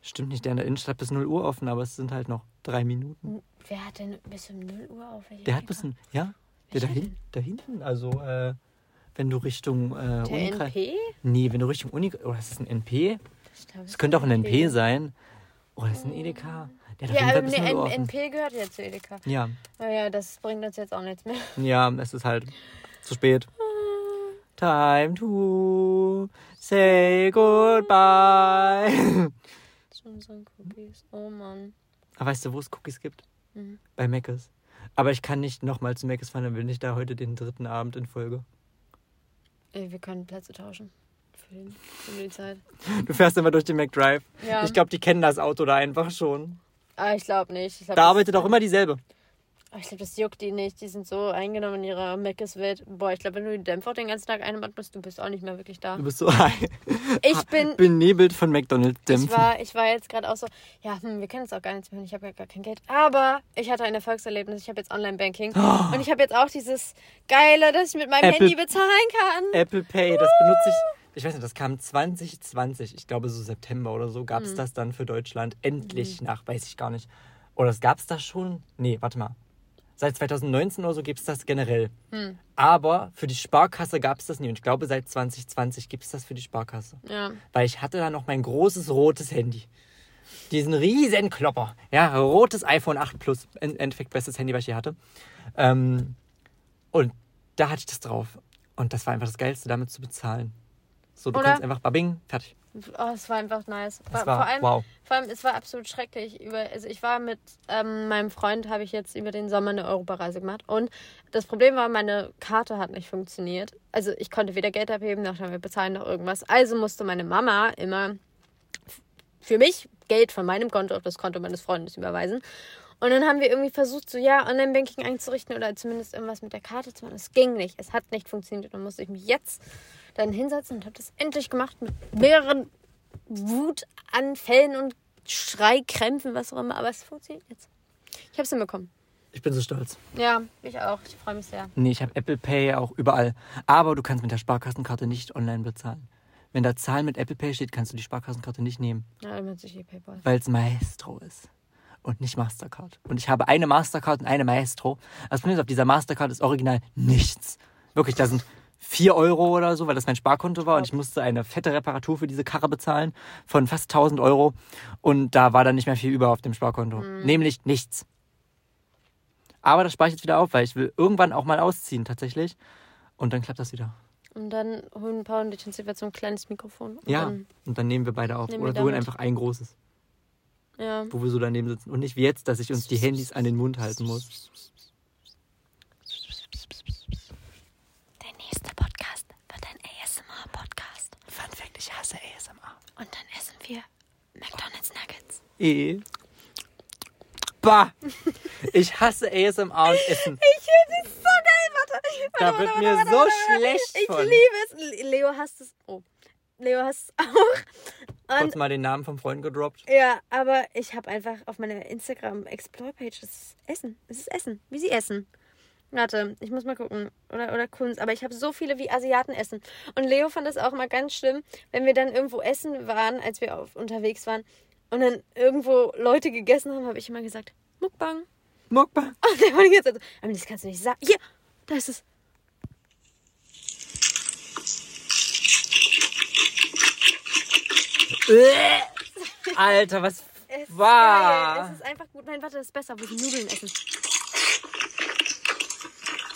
Stimmt 0.00 0.30
nicht, 0.30 0.44
der 0.44 0.52
in 0.52 0.56
der 0.56 0.66
Innenstadt 0.66 0.96
bis 0.98 1.10
0 1.10 1.26
Uhr 1.26 1.44
offen, 1.44 1.68
aber 1.68 1.82
es 1.82 1.96
sind 1.96 2.10
halt 2.12 2.28
noch 2.28 2.42
drei 2.62 2.82
Minuten. 2.84 3.42
Wer 3.68 3.84
hat 3.86 3.98
denn 3.98 4.18
bis 4.28 4.50
um 4.50 4.60
0 4.60 4.86
Uhr 4.90 5.08
auf? 5.12 5.30
Welcher 5.30 5.44
Der 5.44 5.54
hat 5.54 5.62
Edeka? 5.64 5.68
bis, 5.74 5.84
ein- 5.84 5.96
ja, 6.12 6.34
der 6.72 6.80
da, 6.80 6.86
hin, 6.88 7.16
da 7.32 7.40
hinten, 7.40 7.82
also 7.82 8.10
äh, 8.22 8.54
wenn 9.14 9.30
du 9.30 9.36
Richtung 9.36 9.92
äh, 9.96 10.22
Der 10.24 10.52
NP? 10.52 10.94
Nee, 11.22 11.52
wenn 11.52 11.60
du 11.60 11.66
Richtung 11.66 11.90
Uni, 11.90 12.12
oder 12.14 12.38
ist 12.38 12.50
das 12.52 12.58
ein 12.60 12.66
NP? 12.66 13.18
Das 13.76 13.98
könnte 13.98 14.16
auch 14.16 14.22
ein 14.22 14.30
NP 14.30 14.68
sein. 14.68 15.12
Oder 15.74 15.92
ist 15.92 16.04
ein 16.04 16.12
Edeka? 16.14 16.68
Der 17.00 17.08
Ja, 17.10 17.28
aber 17.28 17.42
nee, 17.42 17.58
0 17.58 17.64
Uhr 17.64 17.68
N- 17.70 17.76
offen. 17.76 18.02
NP 18.04 18.30
gehört 18.30 18.52
ja 18.52 18.70
zu 18.70 18.82
Edeka. 18.82 19.18
Ja, 19.24 19.48
Naja, 19.78 20.10
das 20.10 20.38
bringt 20.40 20.64
uns 20.64 20.76
jetzt 20.76 20.92
auch 20.92 21.02
nichts 21.02 21.24
mehr. 21.24 21.36
ja, 21.56 21.90
es 21.98 22.12
ist 22.14 22.24
halt 22.24 22.44
zu 23.02 23.14
spät. 23.14 23.46
Time 24.62 25.14
to 25.16 26.30
say 26.60 27.32
goodbye. 27.32 28.86
Zu 29.90 30.04
unseren 30.08 30.44
Cookies. 30.56 31.04
Oh 31.10 31.28
Mann. 31.28 31.72
Aber 32.14 32.30
weißt 32.30 32.44
du, 32.44 32.52
wo 32.52 32.60
es 32.60 32.70
Cookies 32.70 33.00
gibt? 33.00 33.24
Mhm. 33.54 33.80
Bei 33.96 34.06
Meckes. 34.06 34.50
Aber 34.94 35.10
ich 35.10 35.20
kann 35.20 35.40
nicht 35.40 35.64
nochmal 35.64 35.96
zu 35.96 36.06
Meckes 36.06 36.30
fahren, 36.30 36.44
dann 36.44 36.54
bin 36.54 36.68
ich 36.68 36.78
da 36.78 36.94
heute 36.94 37.16
den 37.16 37.34
dritten 37.34 37.66
Abend 37.66 37.96
in 37.96 38.06
Folge. 38.06 38.44
Ey, 39.72 39.90
wir 39.90 39.98
können 39.98 40.26
Plätze 40.26 40.52
tauschen. 40.52 40.92
Für, 41.36 41.54
den, 41.56 41.74
für 41.74 42.22
die 42.22 42.28
Zeit. 42.28 42.58
Du 43.04 43.14
fährst 43.14 43.36
immer 43.36 43.50
durch 43.50 43.64
den 43.64 43.74
McDrive. 43.74 44.22
Ja. 44.46 44.62
Ich 44.62 44.72
glaube, 44.72 44.90
die 44.90 45.00
kennen 45.00 45.22
das 45.22 45.40
Auto 45.40 45.64
da 45.64 45.74
einfach 45.74 46.12
schon. 46.12 46.60
Ah, 46.94 47.16
ich 47.16 47.24
glaube 47.24 47.52
nicht. 47.52 47.80
Ich 47.80 47.86
glaub, 47.88 47.96
Da 47.96 48.04
arbeitet 48.10 48.36
auch 48.36 48.44
immer 48.44 48.60
dieselbe. 48.60 48.96
Ich 49.78 49.88
glaube, 49.88 49.98
das 49.98 50.16
juckt 50.18 50.40
die 50.42 50.52
nicht. 50.52 50.80
Die 50.82 50.88
sind 50.88 51.06
so 51.06 51.28
eingenommen 51.28 51.76
in 51.76 51.84
ihrer 51.84 52.18
Meckes-Welt. 52.18 52.82
Boah, 52.86 53.12
ich 53.12 53.20
glaube, 53.20 53.36
wenn 53.36 53.44
du 53.44 53.56
die 53.56 53.64
Dämpfer 53.64 53.94
den 53.94 54.08
ganzen 54.08 54.26
Tag 54.26 54.42
einatmest, 54.42 54.94
du 54.94 55.00
bist 55.00 55.18
auch 55.18 55.30
nicht 55.30 55.42
mehr 55.42 55.56
wirklich 55.56 55.80
da. 55.80 55.96
Du 55.96 56.02
bist 56.02 56.18
so 56.18 56.30
Ich 57.22 57.42
bin. 57.46 57.74
benebelt 57.76 58.34
von 58.34 58.50
McDonalds 58.50 59.00
Ich 59.08 59.30
war, 59.30 59.58
ich 59.60 59.74
war 59.74 59.86
jetzt 59.86 60.10
gerade 60.10 60.30
auch 60.30 60.36
so, 60.36 60.46
ja, 60.82 61.00
hm, 61.00 61.20
wir 61.20 61.26
können 61.26 61.44
jetzt 61.44 61.54
auch 61.54 61.62
gar 61.62 61.72
nichts 61.72 61.90
mehr, 61.90 62.02
ich 62.02 62.12
habe 62.12 62.26
ja 62.26 62.32
gar 62.32 62.46
kein 62.46 62.62
Geld. 62.62 62.82
Aber 62.86 63.40
ich 63.54 63.70
hatte 63.70 63.84
ein 63.84 63.94
Erfolgserlebnis, 63.94 64.62
ich 64.62 64.68
habe 64.68 64.78
jetzt 64.78 64.92
Online-Banking. 64.92 65.52
Und 65.54 66.00
ich 66.00 66.10
habe 66.10 66.22
jetzt 66.22 66.34
auch 66.34 66.48
dieses 66.50 66.94
Geile, 67.26 67.72
dass 67.72 67.94
ich 67.94 68.00
mit 68.00 68.10
meinem 68.10 68.24
Apple- 68.24 68.48
Handy 68.48 68.54
bezahlen 68.54 68.88
kann. 69.10 69.44
Apple 69.54 69.84
Pay, 69.84 70.18
das 70.18 70.28
benutze 70.40 70.68
ich. 70.68 70.74
Ich 71.14 71.24
weiß 71.24 71.32
nicht, 71.34 71.44
das 71.44 71.54
kam 71.54 71.78
2020, 71.78 72.94
ich 72.94 73.06
glaube 73.06 73.28
so 73.30 73.42
September 73.42 73.92
oder 73.92 74.08
so, 74.08 74.24
gab 74.24 74.42
es 74.42 74.54
das 74.54 74.72
dann 74.72 74.92
für 74.92 75.04
Deutschland. 75.06 75.56
Endlich 75.62 76.20
nach, 76.20 76.46
weiß 76.46 76.66
ich 76.66 76.76
gar 76.76 76.90
nicht. 76.90 77.08
Oder 77.54 77.68
das 77.68 77.80
gab 77.80 77.98
es 77.98 78.06
das 78.06 78.22
schon? 78.22 78.62
Nee, 78.78 78.98
warte 79.00 79.18
mal. 79.18 79.34
Seit 80.02 80.16
2019 80.16 80.84
oder 80.84 80.94
so 80.94 81.02
gibt 81.04 81.20
es 81.20 81.26
das 81.26 81.46
generell. 81.46 81.88
Aber 82.56 83.12
für 83.14 83.28
die 83.28 83.36
Sparkasse 83.36 84.00
gab 84.00 84.18
es 84.18 84.26
das 84.26 84.40
nie. 84.40 84.48
Und 84.48 84.58
ich 84.58 84.62
glaube, 84.62 84.86
seit 84.86 85.08
2020 85.08 85.88
gibt 85.88 86.02
es 86.02 86.10
das 86.10 86.24
für 86.24 86.34
die 86.34 86.42
Sparkasse. 86.42 86.96
Ja. 87.08 87.30
Weil 87.52 87.66
ich 87.66 87.80
hatte 87.82 87.98
da 87.98 88.10
noch 88.10 88.26
mein 88.26 88.42
großes 88.42 88.90
rotes 88.90 89.30
Handy. 89.30 89.62
Diesen 90.50 90.74
riesen 90.74 91.30
Klopper. 91.30 91.76
Ja, 91.92 92.18
rotes 92.18 92.64
iPhone 92.64 92.96
8 92.96 93.20
Plus. 93.20 93.46
Im 93.60 93.76
Endeffekt 93.76 94.10
bestes 94.10 94.40
Handy, 94.40 94.52
was 94.52 94.62
ich 94.62 94.66
je 94.66 94.74
hatte. 94.74 94.96
Ähm, 95.56 96.16
und 96.90 97.12
da 97.54 97.68
hatte 97.68 97.78
ich 97.78 97.86
das 97.86 98.00
drauf. 98.00 98.40
Und 98.74 98.92
das 98.94 99.06
war 99.06 99.14
einfach 99.14 99.28
das 99.28 99.38
Geilste, 99.38 99.68
damit 99.68 99.92
zu 99.92 100.00
bezahlen. 100.00 100.52
So, 101.14 101.30
du 101.30 101.38
Oder? 101.38 101.50
kannst 101.50 101.62
einfach 101.62 101.78
babing, 101.78 102.20
fertig. 102.26 102.56
Oh, 102.98 103.10
es 103.14 103.28
war 103.28 103.36
einfach 103.36 103.66
nice. 103.66 104.00
Vor- 104.10 104.26
war 104.26 104.36
vor, 104.38 104.46
allem, 104.46 104.62
wow. 104.62 104.84
vor 105.04 105.16
allem, 105.16 105.28
es 105.28 105.44
war 105.44 105.54
absolut 105.54 105.88
schrecklich. 105.88 106.40
Über, 106.40 106.70
also 106.72 106.88
ich 106.88 107.02
war 107.02 107.18
mit 107.18 107.38
ähm, 107.68 108.08
meinem 108.08 108.30
Freund, 108.30 108.68
habe 108.68 108.82
ich 108.82 108.92
jetzt 108.92 109.14
über 109.14 109.30
den 109.30 109.48
Sommer 109.50 109.70
eine 109.70 109.86
Europareise 109.86 110.40
gemacht. 110.40 110.62
Und 110.66 110.90
das 111.32 111.44
Problem 111.44 111.76
war, 111.76 111.88
meine 111.88 112.32
Karte 112.40 112.78
hat 112.78 112.90
nicht 112.90 113.08
funktioniert. 113.08 113.72
Also 113.92 114.12
ich 114.16 114.30
konnte 114.30 114.54
weder 114.54 114.70
Geld 114.70 114.90
abheben, 114.90 115.22
noch 115.22 115.38
wir 115.38 115.58
bezahlen 115.58 115.92
noch 115.94 116.06
irgendwas. 116.06 116.44
Also 116.48 116.76
musste 116.76 117.04
meine 117.04 117.24
Mama 117.24 117.68
immer 117.76 118.16
für 119.40 119.58
mich 119.58 119.88
Geld 120.08 120.32
von 120.32 120.46
meinem 120.46 120.70
Konto 120.70 120.94
auf 120.94 121.02
das 121.02 121.18
Konto 121.18 121.40
meines 121.40 121.60
Freundes 121.60 121.96
überweisen. 121.96 122.42
Und 123.02 123.10
dann 123.10 123.24
haben 123.24 123.40
wir 123.40 123.50
irgendwie 123.50 123.70
versucht, 123.70 124.08
so 124.08 124.16
ja, 124.16 124.46
Online-Banking 124.48 125.04
einzurichten 125.04 125.56
oder 125.56 125.74
zumindest 125.74 126.14
irgendwas 126.14 126.40
mit 126.40 126.52
der 126.52 126.60
Karte 126.60 126.94
zu 126.94 127.04
machen. 127.04 127.16
Es 127.16 127.32
ging 127.32 127.54
nicht. 127.54 127.74
Es 127.80 127.92
hat 127.92 128.04
nicht 128.12 128.28
funktioniert. 128.28 128.72
Dann 128.72 128.84
musste 128.84 129.02
ich 129.02 129.08
mich 129.08 129.26
jetzt 129.26 129.60
dann 130.14 130.32
hinsetzen 130.32 130.76
und 130.76 130.84
habe 130.84 130.94
das 130.96 131.12
endlich 131.16 131.50
gemacht 131.50 131.76
mit 131.82 131.92
mehreren 132.14 132.70
Wutanfällen 133.26 134.76
und 134.76 134.94
Schreikrämpfen, 135.26 136.34
was 136.34 136.52
auch 136.52 136.58
immer. 136.58 136.76
Aber 136.76 136.90
es 136.90 137.02
funktioniert 137.02 137.44
jetzt. 137.48 137.68
Ich 138.32 138.38
habe 138.38 138.42
es 138.44 138.50
hinbekommen. 138.50 138.88
Ich 139.32 139.42
bin 139.42 139.52
so 139.52 139.60
stolz. 139.62 139.98
Ja, 140.16 140.42
ich 140.62 140.78
auch. 140.80 141.00
Ich 141.04 141.16
freue 141.16 141.34
mich 141.34 141.46
sehr. 141.46 141.68
Nee, 141.74 141.90
ich 141.90 142.02
habe 142.02 142.14
Apple 142.14 142.36
Pay 142.36 142.74
auch 142.74 142.92
überall. 142.92 143.34
Aber 143.66 143.96
du 143.96 144.02
kannst 144.02 144.22
mit 144.22 144.30
der 144.30 144.38
Sparkassenkarte 144.38 145.08
nicht 145.08 145.34
online 145.34 145.64
bezahlen. 145.64 146.06
Wenn 146.52 146.62
da 146.62 146.76
Zahlen 146.76 147.06
mit 147.06 147.16
Apple 147.16 147.34
Pay 147.34 147.54
steht, 147.54 147.72
kannst 147.72 147.92
du 147.92 147.96
die 147.96 148.02
Sparkassenkarte 148.04 148.62
nicht 148.62 148.78
nehmen, 148.78 149.04
Ja, 149.22 149.40
dann 149.40 149.56
sich 149.56 149.74
eh 149.76 149.82
PayPal. 149.82 150.20
weil 150.22 150.38
es 150.38 150.48
Maestro 150.48 151.18
ist. 151.18 151.48
Und 152.02 152.20
nicht 152.20 152.36
Mastercard. 152.36 152.98
Und 153.08 153.18
ich 153.18 153.28
habe 153.28 153.48
eine 153.48 153.66
Mastercard 153.66 154.20
und 154.20 154.26
eine 154.26 154.44
Maestro. 154.44 154.98
Das 155.30 155.40
Problem 155.40 155.54
ist, 155.54 155.60
auf 155.60 155.66
dieser 155.66 155.84
Mastercard 155.84 156.30
ist 156.30 156.42
original 156.42 156.80
nichts. 156.94 157.58
Wirklich, 157.94 158.16
da 158.16 158.26
sind 158.26 158.44
4 158.78 159.14
Euro 159.14 159.56
oder 159.56 159.76
so, 159.76 159.86
weil 159.86 159.94
das 159.94 160.06
mein 160.06 160.16
Sparkonto 160.16 160.66
war 160.66 160.76
und 160.76 160.86
ich 160.86 160.92
musste 160.92 161.22
eine 161.22 161.44
fette 161.44 161.72
Reparatur 161.72 162.18
für 162.18 162.26
diese 162.26 162.42
Karre 162.44 162.68
bezahlen 162.68 163.14
von 163.46 163.66
fast 163.66 163.94
1000 163.94 164.20
Euro 164.20 164.54
und 165.00 165.30
da 165.34 165.52
war 165.52 165.62
dann 165.64 165.76
nicht 165.76 165.86
mehr 165.86 165.96
viel 165.96 166.12
über 166.12 166.30
auf 166.30 166.42
dem 166.42 166.52
Sparkonto. 166.52 167.00
Nämlich 167.00 167.64
nichts. 167.64 168.06
Aber 169.62 169.84
das 169.84 169.92
spare 169.92 170.08
ich 170.08 170.14
jetzt 170.14 170.24
wieder 170.24 170.38
auf, 170.38 170.52
weil 170.52 170.64
ich 170.64 170.74
will 170.74 170.92
irgendwann 170.96 171.32
auch 171.32 171.44
mal 171.44 171.60
ausziehen 171.60 172.04
tatsächlich 172.04 172.56
und 173.16 173.32
dann 173.32 173.40
klappt 173.40 173.60
das 173.60 173.72
wieder. 173.72 173.94
Und 174.34 174.50
dann 174.50 174.82
holen 174.94 175.24
Paul 175.24 175.46
und 175.46 175.54
ich 175.54 175.66
uns 175.66 175.76
jeweils 175.76 176.00
so 176.00 176.06
ein 176.06 176.12
kleines 176.12 176.48
Mikrofon. 176.48 176.96
Und 176.98 177.08
Ja, 177.08 177.26
Dann, 177.26 177.46
und 177.66 177.78
dann 177.78 177.86
nehmen 177.86 178.06
wir 178.06 178.12
beide 178.12 178.38
auf. 178.38 178.48
Oder 178.48 178.58
wir 178.58 178.74
wir 178.74 178.82
holen 178.82 178.94
einfach 178.94 179.16
ein 179.16 179.34
großes, 179.34 179.76
ja. 180.78 181.06
wo 181.10 181.22
wir 181.22 181.30
so 181.30 181.38
daneben 181.38 181.68
sitzen. 181.68 181.90
Und 181.90 182.00
nicht 182.00 182.16
wie 182.16 182.22
jetzt, 182.22 182.48
dass 182.48 182.60
ich 182.60 182.70
uns 182.72 182.86
die 182.88 182.96
Handys 182.96 183.32
an 183.32 183.44
den 183.44 183.56
Mund 183.56 183.78
halten 183.78 184.04
muss. 184.04 184.50
Der 188.22 188.32
nächste 188.38 188.74
Podcast 188.74 189.26
wird 189.48 189.66
ein 189.68 189.78
ASMR-Podcast. 190.02 191.16
Fun 191.28 191.50
Fact, 191.56 191.78
ich 191.78 191.92
hasse 191.92 192.16
ASMR. 192.36 192.76
Und 192.98 193.08
dann 193.12 193.26
essen 193.38 193.54
wir 193.66 193.82
McDonald's 194.34 194.90
Nuggets. 194.94 195.42
Eh. 195.58 196.00
Bah! 197.60 197.92
Ich 198.72 198.98
hasse 199.00 199.30
ASMR 199.30 199.90
und 199.90 199.98
Essen. 200.08 200.38
Ich 200.40 200.64
finde 200.64 200.96
es 201.04 201.10
so 201.16 201.22
geil. 201.22 201.68
Warte. 201.74 202.00
Da 202.38 202.44
warte, 202.46 202.58
wird 202.58 202.68
warte, 202.68 202.80
mir 202.80 202.96
warte, 202.96 203.10
so 203.10 203.16
warte, 203.16 203.30
warte. 203.30 203.58
schlecht 203.58 203.96
Ich 204.00 204.06
von. 204.06 204.24
liebe 204.24 204.94
es. 204.96 205.02
Leo 205.10 205.28
hasst 205.36 205.60
es. 205.60 205.74
Oh. 205.86 206.02
Leo 206.62 206.80
hasst 206.82 207.12
es 207.16 207.26
auch. 207.26 208.38
Kurz 208.38 208.42
Und 208.54 208.56
mal 208.56 208.68
den 208.68 208.80
Namen 208.80 209.04
vom 209.04 209.18
Freund 209.18 209.42
gedroppt. 209.42 209.84
ja, 209.88 210.20
aber 210.30 210.64
ich 210.74 210.94
habe 210.94 211.08
einfach 211.08 211.36
auf 211.46 211.58
meiner 211.58 211.86
Instagram 211.86 212.46
Explore-Page 212.46 213.20
das 213.20 213.30
ist 213.30 213.56
Essen. 213.66 213.98
Es 214.08 214.18
ist 214.18 214.32
Essen. 214.32 214.60
Wie 214.70 214.78
sie 214.78 214.90
essen. 214.90 215.26
Warte, 215.90 216.36
ich 216.40 216.50
muss 216.50 216.64
mal 216.64 216.74
gucken. 216.76 217.10
Oder, 217.30 217.52
oder 217.52 217.68
Kunst. 217.68 218.00
Aber 218.00 218.12
ich 218.12 218.24
habe 218.24 218.32
so 218.32 218.52
viele, 218.52 218.78
wie 218.78 218.90
Asiaten 218.90 219.32
essen. 219.32 219.60
Und 219.94 220.04
Leo 220.04 220.30
fand 220.30 220.46
das 220.46 220.56
auch 220.56 220.72
mal 220.72 220.88
ganz 220.88 221.12
schlimm, 221.14 221.42
wenn 221.70 221.84
wir 221.84 221.92
dann 221.92 222.08
irgendwo 222.08 222.40
essen 222.40 222.86
waren, 222.86 223.20
als 223.20 223.42
wir 223.42 223.58
auf, 223.58 223.76
unterwegs 223.76 224.26
waren. 224.26 224.42
Und 224.88 225.00
dann 225.00 225.22
irgendwo 225.34 225.92
Leute 225.96 226.30
gegessen 226.30 226.72
haben, 226.72 226.86
habe 226.86 226.98
ich 226.98 227.08
immer 227.10 227.20
gesagt, 227.22 227.52
Mukbang. 227.80 228.22
Mukbang. 228.70 229.08
Und 229.32 229.40
der 229.42 229.54
war 229.54 229.64
die 229.64 229.70
ganze 229.70 229.92
Zeit 229.92 229.94
so, 229.94 230.08
aber 230.22 230.32
das 230.32 230.46
kannst 230.46 230.64
du 230.64 230.68
nicht 230.68 230.82
sagen. 230.82 230.98
Hier, 231.02 231.16
da 231.66 231.74
ist 231.74 231.88
es. 231.90 232.02
Alter, 239.56 240.02
was 240.02 240.24
Es 240.48 240.76
war? 240.76 241.56
geil. 241.56 241.70
Es 241.72 241.76
ist 241.80 241.86
einfach 241.86 242.06
gut. 242.12 242.26
Nein, 242.26 242.42
warte, 242.42 242.56
das 242.58 242.66
ist 242.66 242.72
besser, 242.72 242.94
wo 242.98 243.04
sie 243.04 243.16
Nudeln 243.16 243.46
essen. 243.48 243.70